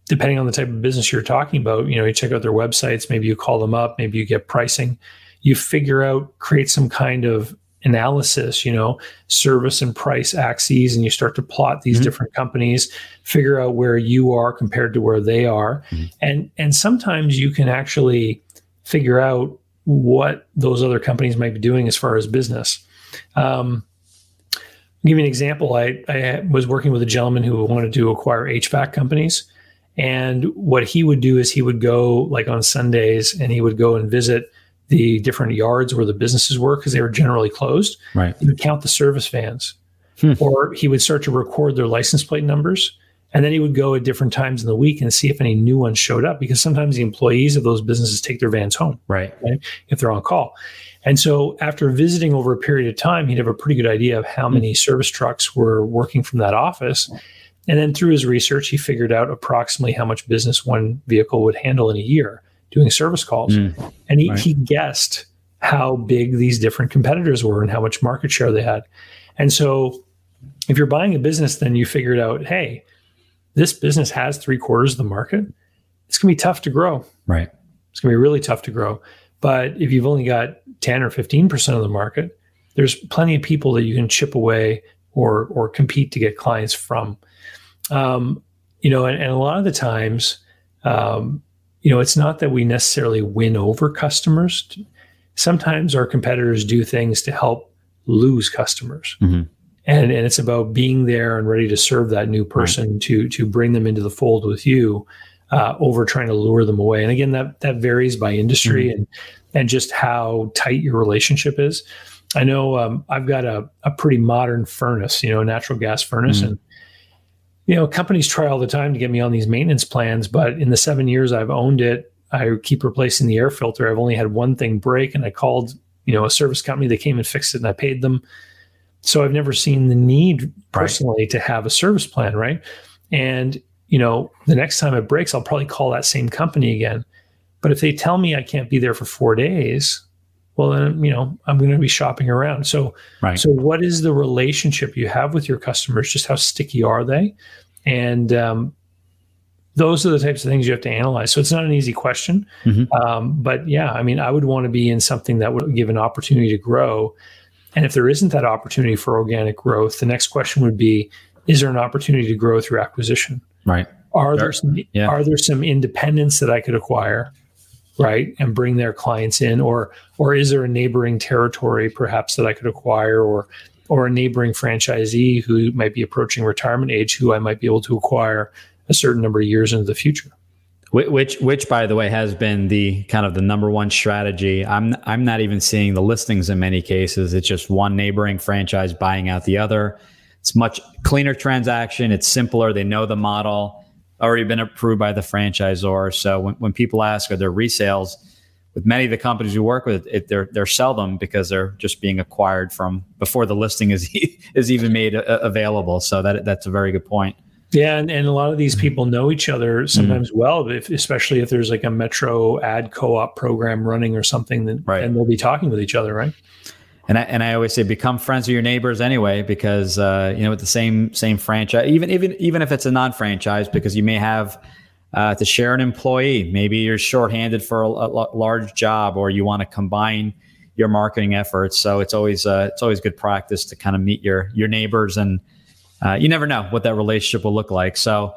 depending 0.06 0.40
on 0.40 0.46
the 0.46 0.52
type 0.52 0.68
of 0.68 0.82
business 0.82 1.12
you're 1.12 1.22
talking 1.22 1.62
about 1.62 1.88
you 1.88 1.96
know 1.96 2.06
you 2.06 2.14
check 2.14 2.32
out 2.32 2.42
their 2.42 2.52
websites 2.52 3.10
maybe 3.10 3.28
you 3.28 3.36
call 3.36 3.60
them 3.60 3.74
up 3.74 3.96
maybe 3.98 4.18
you 4.18 4.26
get 4.26 4.48
pricing 4.48 4.98
you 5.42 5.56
figure 5.56 6.04
out 6.04 6.38
create 6.40 6.70
some 6.70 6.90
kind 6.90 7.26
of 7.26 7.56
analysis 7.84 8.64
you 8.66 8.72
know 8.72 9.00
service 9.28 9.82
and 9.82 9.96
price 9.96 10.34
axes 10.34 10.96
and 10.96 11.04
you 11.04 11.10
start 11.10 11.36
to 11.36 11.42
plot 11.42 11.82
these 11.82 11.98
mm-hmm. 11.98 12.04
different 12.04 12.34
companies 12.34 12.92
figure 13.24 13.60
out 13.60 13.76
where 13.76 13.98
you 13.98 14.32
are 14.34 14.54
compared 14.54 14.94
to 14.94 15.02
where 15.02 15.20
they 15.20 15.46
are 15.46 15.84
mm-hmm. 15.90 16.06
and 16.22 16.52
and 16.58 16.76
sometimes 16.76 17.40
you 17.40 17.52
can 17.52 17.68
actually 17.68 18.42
figure 18.84 19.20
out 19.20 19.58
what 19.86 20.48
those 20.56 20.84
other 20.84 21.00
companies 21.00 21.38
might 21.38 21.54
be 21.54 21.60
doing 21.60 21.88
as 21.88 21.98
far 21.98 22.16
as 22.16 22.28
business. 22.28 22.86
Um, 23.36 23.84
I'll 24.56 25.08
give 25.08 25.18
you 25.18 25.24
an 25.24 25.28
example. 25.28 25.76
I, 25.76 26.04
I 26.08 26.46
was 26.50 26.68
working 26.68 26.92
with 26.92 27.02
a 27.02 27.08
gentleman 27.08 27.44
who 27.44 27.64
wanted 27.66 27.94
to 27.94 28.12
acquire 28.12 28.46
HVAC 28.46 28.94
companies. 28.94 29.44
And 29.98 30.46
what 30.56 30.84
he 30.84 31.04
would 31.04 31.22
do 31.22 31.38
is 31.38 31.52
he 31.52 31.62
would 31.62 31.82
go 31.82 32.24
like 32.24 32.48
on 32.48 32.64
Sundays 32.64 33.40
and 33.40 33.52
he 33.52 33.62
would 33.62 33.78
go 33.78 33.96
and 33.96 34.10
visit 34.10 34.52
the 34.92 35.20
different 35.20 35.54
yards 35.54 35.96
where 35.96 36.06
the 36.06 36.14
businesses 36.14 36.60
were 36.60 36.76
because 36.76 36.92
they 36.94 37.02
were 37.02 37.10
generally 37.10 37.50
closed. 37.50 37.98
Right. 38.14 38.36
He 38.40 38.46
would 38.46 38.60
count 38.60 38.82
the 38.82 38.88
service 38.88 39.28
vans. 39.28 39.74
Hmm. 40.20 40.34
Or 40.40 40.74
he 40.74 40.88
would 40.88 41.02
start 41.02 41.24
to 41.24 41.32
record 41.32 41.76
their 41.76 41.88
license 41.88 42.24
plate 42.24 42.44
numbers 42.44 42.96
and 43.34 43.46
then 43.46 43.52
he 43.52 43.60
would 43.60 43.74
go 43.74 43.96
at 43.96 44.04
different 44.04 44.34
times 44.34 44.62
in 44.62 44.68
the 44.68 44.76
week 44.76 45.02
and 45.02 45.14
see 45.14 45.30
if 45.30 45.40
any 45.40 45.56
new 45.56 45.78
ones 45.78 45.98
showed 45.98 46.26
up 46.26 46.40
because 46.40 46.62
sometimes 46.62 46.98
the 46.98 47.02
employees 47.02 47.56
of 47.56 47.64
those 47.64 47.82
businesses 47.82 48.22
take 48.22 48.40
their 48.40 48.50
vans 48.50 48.76
home. 48.76 49.00
Right. 49.08 49.34
right 49.42 49.60
if 49.88 50.00
they're 50.00 50.12
on 50.12 50.22
call. 50.22 50.54
And 51.04 51.20
so 51.20 51.58
after 51.62 51.90
visiting 51.90 52.34
over 52.34 52.52
a 52.52 52.58
period 52.58 52.90
of 52.90 52.98
time, 52.98 53.28
he'd 53.28 53.38
have 53.38 53.48
a 53.48 53.54
pretty 53.54 53.82
good 53.82 53.90
idea 53.90 54.20
of 54.20 54.26
how 54.26 54.50
many 54.50 54.74
service 54.74 55.08
trucks 55.08 55.56
were 55.56 55.86
working 55.86 56.22
from 56.22 56.40
that 56.40 56.54
office. 56.54 57.10
And 57.68 57.80
then 57.80 57.94
through 57.94 58.12
his 58.12 58.26
research, 58.26 58.68
he 58.68 58.78
figured 58.78 59.12
out 59.12 59.32
approximately 59.32 59.94
how 59.94 60.06
much 60.06 60.28
business 60.28 60.66
one 60.66 61.02
vehicle 61.08 61.44
would 61.44 61.56
handle 61.56 61.90
in 61.90 61.98
a 61.98 62.02
year 62.02 62.44
doing 62.72 62.90
service 62.90 63.24
calls. 63.24 63.54
Mm. 63.54 63.94
And 64.10 64.20
he, 64.20 64.30
right. 64.30 64.40
he 64.40 64.54
guessed 64.54 65.26
how 65.60 65.96
big 65.96 66.38
these 66.38 66.60
different 66.60 66.92
competitors 66.92 67.44
were 67.44 67.62
and 67.62 67.72
how 67.72 67.82
much 67.82 68.02
market 68.02 68.32
share 68.32 68.52
they 68.52 68.64
had. 68.64 68.84
And 69.38 69.54
so 69.54 70.04
if 70.68 70.78
you're 70.78 70.88
buying 70.88 71.14
a 71.16 71.20
business, 71.20 71.58
then 71.58 71.76
you 71.76 71.86
figured 71.86 72.20
out, 72.20 72.46
hey, 72.46 72.84
this 73.54 73.74
business 73.74 74.10
has 74.12 74.38
three 74.38 74.58
quarters 74.58 74.94
of 74.94 74.98
the 74.98 75.04
market, 75.04 75.46
it's 76.08 76.18
going 76.18 76.34
to 76.34 76.38
be 76.38 76.42
tough 76.42 76.62
to 76.64 76.70
grow. 76.70 77.06
Right. 77.28 77.50
It's 77.92 78.00
going 78.00 78.12
to 78.12 78.18
be 78.18 78.22
really 78.22 78.40
tough 78.40 78.62
to 78.64 78.72
grow. 78.72 79.02
But 79.40 79.82
if 79.82 79.92
you've 79.92 80.06
only 80.06 80.24
got 80.24 80.58
10 80.82 81.04
or 81.04 81.10
15% 81.10 81.76
of 81.76 81.82
the 81.82 81.90
market, 81.90 82.40
there's 82.76 82.96
plenty 82.96 83.36
of 83.36 83.42
people 83.42 83.74
that 83.74 83.84
you 83.84 83.96
can 83.96 84.08
chip 84.08 84.36
away 84.36 84.84
or 85.14 85.46
or 85.48 85.68
compete 85.68 86.12
to 86.14 86.20
get 86.20 86.38
clients 86.38 86.74
from. 86.74 87.18
Um, 87.90 88.42
you 88.80 88.90
know, 88.90 89.06
and, 89.06 89.22
and, 89.22 89.32
a 89.32 89.36
lot 89.36 89.58
of 89.58 89.66
the 89.66 89.72
times, 89.72 90.38
um, 90.84 91.44
you 91.82 91.90
know, 91.90 92.00
it's 92.00 92.18
not 92.18 92.40
that 92.40 92.52
we 92.52 92.64
necessarily 92.64 93.22
win 93.22 93.58
over 93.58 93.90
customers. 93.90 94.78
Sometimes 95.36 95.96
our 95.96 96.06
competitors 96.06 96.64
do 96.64 96.84
things 96.84 97.22
to 97.24 97.32
help 97.32 97.74
lose 98.06 98.50
customers. 98.50 99.18
Mm-hmm 99.22 99.44
and 99.86 100.12
and 100.12 100.26
it's 100.26 100.40
about 100.40 100.74
being 100.74 101.06
there 101.06 101.38
and 101.38 101.48
ready 101.48 101.68
to 101.68 101.78
serve 101.78 102.10
that 102.10 102.30
new 102.30 102.46
person 102.46 102.94
right. 102.94 103.02
to 103.02 103.28
to 103.30 103.46
bring 103.46 103.74
them 103.74 103.88
into 103.88 104.02
the 104.02 104.10
fold 104.10 104.46
with 104.46 104.66
you 104.66 105.06
uh, 105.52 105.76
over 105.80 106.06
trying 106.06 106.28
to 106.28 106.34
lure 106.34 106.66
them 106.66 106.80
away 106.80 107.04
and 107.04 107.12
again 107.12 107.32
that 107.32 107.60
that 107.62 107.78
varies 107.78 108.16
by 108.16 108.32
industry 108.32 108.86
mm-hmm. 108.86 109.00
and 109.00 109.08
and 109.54 109.70
just 109.70 109.92
how 109.92 110.52
tight 110.56 110.82
your 110.82 110.98
relationship 110.98 111.60
is 111.60 111.84
i 112.36 112.44
know 112.44 112.78
um, 112.78 113.04
i've 113.10 113.28
got 113.28 113.46
a, 113.46 113.68
a 113.84 113.92
pretty 113.92 114.18
modern 114.18 114.66
furnace 114.66 115.24
you 115.24 115.30
know 115.30 115.42
a 115.42 115.46
natural 115.46 115.78
gas 115.78 116.02
furnace 116.02 116.40
mm-hmm. 116.40 116.50
and 116.50 116.60
you 117.72 117.78
know 117.78 117.88
companies 117.88 118.28
try 118.28 118.46
all 118.46 118.60
the 118.60 118.68
time 118.68 118.94
to 118.94 119.00
get 119.00 119.10
me 119.10 119.20
on 119.20 119.32
these 119.32 119.48
maintenance 119.48 119.86
plans 119.86 120.28
but 120.28 120.54
in 120.60 120.70
the 120.70 120.78
seven 120.78 121.08
years 121.08 121.32
i've 121.32 121.50
owned 121.50 121.80
it 121.80 122.14
i 122.32 122.50
keep 122.64 122.84
replacing 122.84 123.28
the 123.28 123.38
air 123.38 123.50
filter 123.50 123.90
i've 123.90 123.98
only 123.98 124.16
had 124.16 124.34
one 124.34 124.56
thing 124.56 124.78
break 124.78 125.16
and 125.16 125.24
i 125.24 125.32
called 125.32 125.74
you 126.06 126.14
know 126.14 126.26
a 126.26 126.30
service 126.30 126.62
company 126.62 126.88
they 126.88 126.98
came 126.98 127.18
and 127.18 127.26
fixed 127.26 127.56
it 127.56 127.60
and 127.60 127.68
i 127.68 127.74
paid 127.74 128.02
them 128.02 128.22
so 129.02 129.24
I've 129.24 129.34
never 129.34 129.54
seen 129.54 129.88
the 129.88 129.96
need 129.96 130.52
personally 130.72 131.24
right. 131.24 131.30
to 131.32 131.40
have 131.40 131.66
a 131.66 131.70
service 131.70 132.08
plan, 132.08 132.36
right? 132.36 132.62
And 133.12 133.62
you 133.88 134.00
know, 134.00 134.32
the 134.48 134.56
next 134.56 134.80
time 134.80 134.94
it 134.94 135.02
breaks, 135.02 135.34
I'll 135.34 135.42
probably 135.42 135.66
call 135.66 135.92
that 135.92 136.06
same 136.06 136.30
company 136.30 136.74
again. 136.76 137.04
But 137.60 137.72
if 137.72 137.82
they 137.82 137.92
tell 137.92 138.18
me 138.18 138.36
I 138.36 138.44
can't 138.44 138.70
be 138.70 138.80
there 138.80 138.94
for 138.94 139.06
four 139.06 139.36
days, 139.36 140.02
well, 140.56 140.70
then 140.72 141.04
you 141.04 141.12
know 141.12 141.38
I'm 141.48 141.58
going 141.58 141.72
to 141.72 141.78
be 141.78 141.88
shopping 141.88 142.30
around. 142.30 142.68
So, 142.68 142.94
right. 143.22 143.40
so 143.40 143.50
what 143.50 143.84
is 143.84 144.02
the 144.02 144.14
relationship 144.14 144.96
you 144.96 145.08
have 145.08 145.34
with 145.34 145.48
your 145.48 145.58
customers? 145.58 146.12
Just 146.12 146.28
how 146.28 146.36
sticky 146.36 146.84
are 146.84 147.04
they? 147.04 147.36
And 147.86 148.32
um, 148.34 148.76
those 149.76 150.06
are 150.06 150.10
the 150.10 150.20
types 150.20 150.44
of 150.46 150.52
things 150.52 150.68
you 150.68 150.74
have 150.74 150.82
to 150.82 150.90
analyze. 150.90 151.32
So 151.32 151.40
it's 151.40 151.52
not 151.52 151.66
an 151.66 151.72
easy 151.72 151.94
question, 151.94 152.46
mm-hmm. 152.64 152.92
um, 153.02 153.42
but 153.42 153.68
yeah, 153.68 153.92
I 153.92 154.04
mean, 154.04 154.20
I 154.20 154.30
would 154.30 154.46
want 154.46 154.66
to 154.66 154.70
be 154.70 154.90
in 154.90 155.00
something 155.00 155.40
that 155.40 155.54
would 155.54 155.76
give 155.76 155.90
an 155.90 155.98
opportunity 155.98 156.50
to 156.50 156.58
grow 156.58 157.16
and 157.76 157.86
if 157.86 157.94
there 157.94 158.10
isn't 158.10 158.30
that 158.30 158.46
opportunity 158.46 158.96
for 158.96 159.18
organic 159.18 159.58
growth, 159.58 160.00
the 160.00 160.06
next 160.06 160.28
question 160.28 160.62
would 160.64 160.78
be 160.78 161.10
is 161.48 161.62
there 161.62 161.70
an 161.70 161.78
opportunity 161.78 162.28
to 162.28 162.36
grow 162.36 162.62
through 162.62 162.82
acquisition? 162.82 163.42
Right. 163.66 163.88
Are 164.14 164.36
there 164.36 164.52
some 164.52 164.78
yeah. 164.92 165.08
are 165.08 165.24
there 165.24 165.38
some 165.38 165.64
independents 165.64 166.40
that 166.40 166.50
I 166.50 166.60
could 166.60 166.76
acquire, 166.76 167.32
right, 168.02 168.36
and 168.40 168.56
bring 168.56 168.78
their 168.78 168.94
clients 168.94 169.42
in 169.42 169.62
or 169.62 169.92
or 170.18 170.36
is 170.36 170.50
there 170.50 170.64
a 170.64 170.68
neighboring 170.68 171.20
territory 171.20 171.90
perhaps 171.90 172.36
that 172.36 172.46
I 172.46 172.54
could 172.54 172.68
acquire 172.68 173.22
or 173.22 173.48
or 173.90 174.06
a 174.06 174.10
neighboring 174.10 174.54
franchisee 174.54 175.44
who 175.44 175.72
might 175.72 175.94
be 175.94 176.02
approaching 176.02 176.44
retirement 176.44 176.92
age 176.92 177.18
who 177.18 177.34
I 177.34 177.40
might 177.40 177.60
be 177.60 177.68
able 177.68 177.82
to 177.82 177.98
acquire 177.98 178.52
a 178.90 178.94
certain 178.94 179.22
number 179.22 179.40
of 179.40 179.48
years 179.48 179.74
into 179.74 179.86
the 179.86 179.96
future? 179.96 180.32
which 180.92 181.40
which 181.40 181.70
by 181.70 181.88
the 181.88 181.96
way 181.96 182.10
has 182.10 182.36
been 182.36 182.68
the 182.68 183.04
kind 183.04 183.26
of 183.26 183.34
the 183.34 183.42
number 183.42 183.72
one 183.72 183.90
strategy. 183.90 184.66
I'm 184.66 184.96
i'm 185.04 185.24
not 185.24 185.40
even 185.40 185.62
seeing 185.62 185.94
the 185.94 186.02
listings 186.02 186.50
in 186.50 186.60
many 186.60 186.82
cases. 186.82 187.34
It's 187.34 187.48
just 187.48 187.70
one 187.70 187.96
neighboring 187.96 188.40
franchise 188.40 188.94
buying 188.94 189.30
out 189.30 189.46
the 189.46 189.58
other. 189.58 189.98
It's 190.42 190.56
much 190.56 190.82
cleaner 191.04 191.34
transaction. 191.34 192.12
It's 192.12 192.28
simpler. 192.28 192.74
They 192.74 192.84
know 192.84 193.06
the 193.06 193.16
model 193.16 193.86
already 194.22 194.44
been 194.44 194.60
approved 194.60 195.00
by 195.00 195.12
the 195.12 195.22
franchisor 195.22 196.14
so 196.14 196.40
when, 196.40 196.56
when 196.56 196.74
people 196.74 197.04
ask 197.04 197.32
are 197.32 197.38
there 197.38 197.52
resales 197.52 198.16
with 198.74 198.86
many 198.86 199.06
of 199.06 199.12
the 199.12 199.18
companies 199.18 199.54
we 199.54 199.60
work 199.60 199.86
with 199.86 200.08
it, 200.08 200.28
they're 200.28 200.48
they're 200.52 200.66
seldom 200.66 201.18
because 201.18 201.50
they're 201.50 201.72
just 201.78 202.02
being 202.02 202.20
acquired 202.20 202.72
from 202.72 203.04
before 203.20 203.46
the 203.46 203.56
listing 203.56 203.92
is 203.92 204.10
is 204.56 204.72
even 204.72 204.94
made 204.94 205.14
a, 205.14 205.28
uh, 205.30 205.46
available 205.46 206.00
so 206.00 206.22
that 206.22 206.46
that's 206.46 206.66
a 206.66 206.72
very 206.72 206.92
good 206.92 207.06
point 207.06 207.36
Yeah, 207.72 207.98
and, 207.98 208.12
and 208.12 208.28
a 208.28 208.32
lot 208.32 208.52
of 208.52 208.58
these 208.58 208.76
people 208.76 209.06
know 209.06 209.32
each 209.32 209.50
other 209.50 209.88
sometimes 209.88 210.30
mm-hmm. 210.30 210.40
well, 210.40 210.70
if, 210.70 210.90
especially 210.90 211.40
if 211.40 211.50
there's 211.50 211.70
like 211.70 211.84
a 211.84 211.90
metro 211.90 212.60
ad 212.62 212.92
co-op 212.92 213.36
program 213.36 213.88
running 213.88 214.16
or 214.16 214.24
something, 214.24 214.84
right. 214.86 215.04
and 215.04 215.16
they'll 215.16 215.26
be 215.26 215.38
talking 215.38 215.70
with 215.70 215.80
each 215.80 215.96
other, 215.96 216.14
right? 216.14 216.34
And 217.12 217.18
I, 217.18 217.22
and 217.24 217.44
I 217.44 217.56
always 217.56 217.74
say 217.74 217.84
become 217.84 218.18
friends 218.18 218.48
with 218.48 218.54
your 218.54 218.62
neighbors 218.62 219.02
anyway, 219.02 219.42
because 219.42 220.00
uh, 220.00 220.34
you 220.34 220.46
know 220.46 220.50
with 220.52 220.62
the 220.62 220.66
same 220.66 221.14
same 221.14 221.38
franchise, 221.38 221.90
even 221.90 222.10
even 222.10 222.38
even 222.40 222.62
if 222.62 222.72
it's 222.72 222.86
a 222.86 222.92
non-franchise, 222.92 223.68
because 223.68 223.98
you 223.98 224.02
may 224.02 224.16
have 224.16 224.64
uh, 225.14 225.36
to 225.36 225.44
share 225.44 225.74
an 225.74 225.82
employee. 225.82 226.50
Maybe 226.54 226.78
you're 226.78 226.98
shorthanded 226.98 227.66
for 227.66 227.84
a, 227.84 227.90
a 227.90 228.08
large 228.34 228.74
job, 228.76 229.18
or 229.18 229.30
you 229.30 229.44
want 229.44 229.60
to 229.60 229.66
combine 229.66 230.34
your 230.78 230.88
marketing 230.88 231.36
efforts. 231.36 231.78
So 231.78 232.00
it's 232.00 232.14
always 232.14 232.46
uh, 232.46 232.70
it's 232.72 232.82
always 232.82 233.02
good 233.02 233.18
practice 233.18 233.66
to 233.66 233.76
kind 233.76 233.94
of 233.94 234.02
meet 234.02 234.24
your 234.24 234.50
your 234.54 234.70
neighbors, 234.70 235.18
and 235.18 235.42
uh, 236.02 236.14
you 236.14 236.30
never 236.30 236.48
know 236.48 236.64
what 236.70 236.84
that 236.84 236.96
relationship 236.96 237.44
will 237.44 237.54
look 237.54 237.72
like. 237.72 237.98
So, 237.98 238.36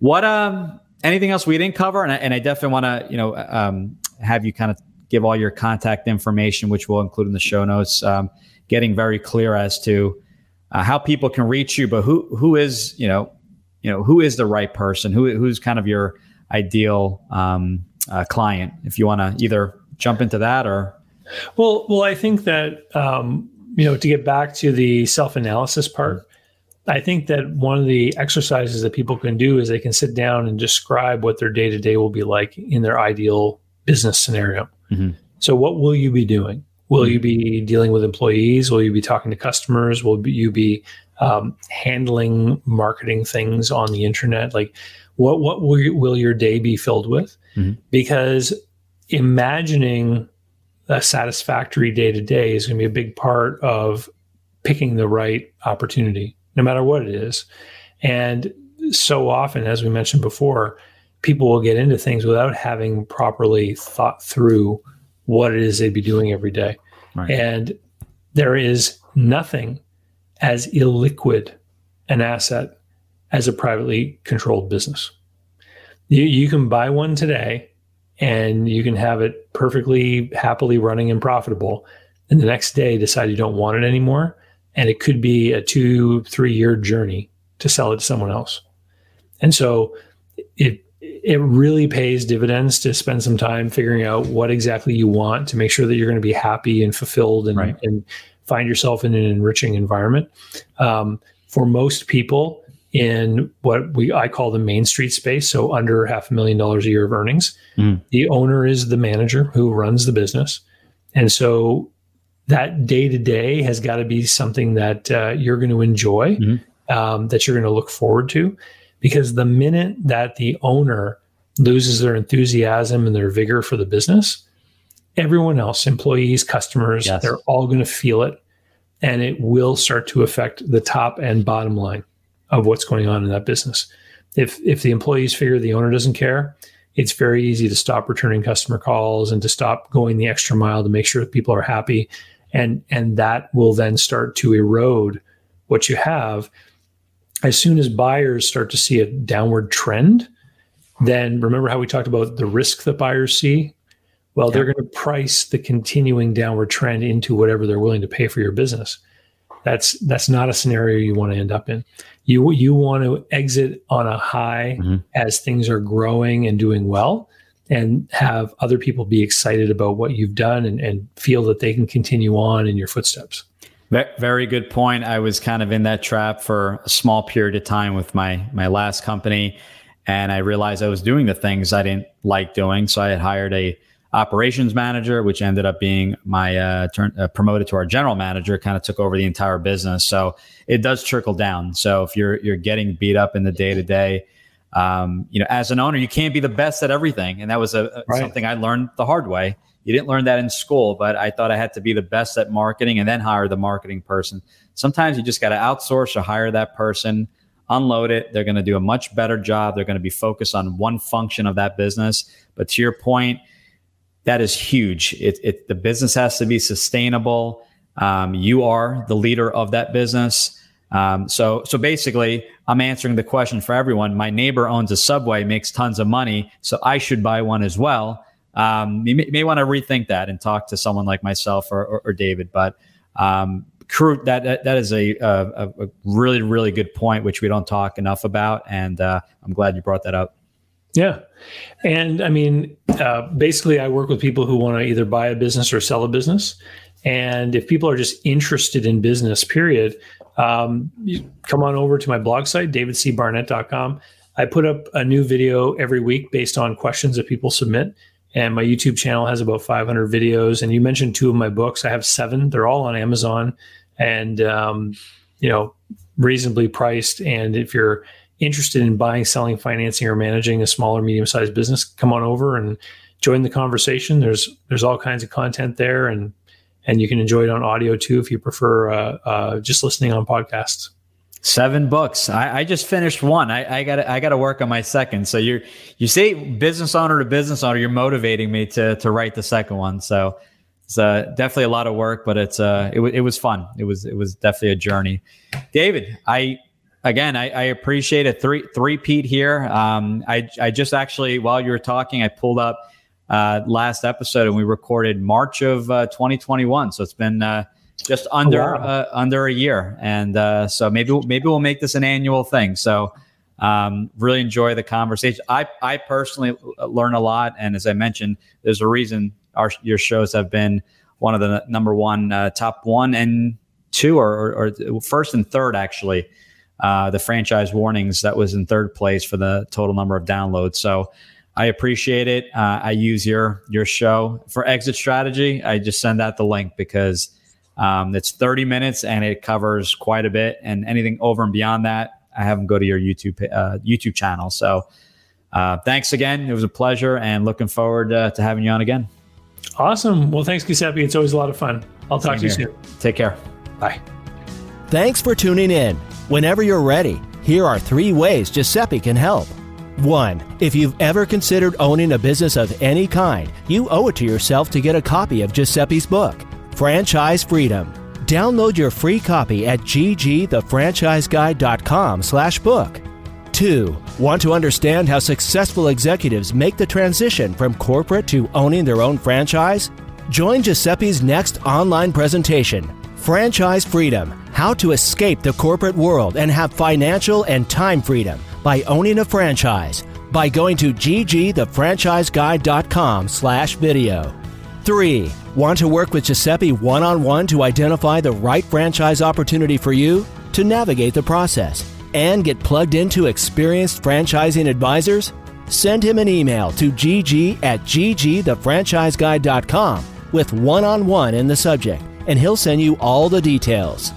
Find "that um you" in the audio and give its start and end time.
22.44-23.84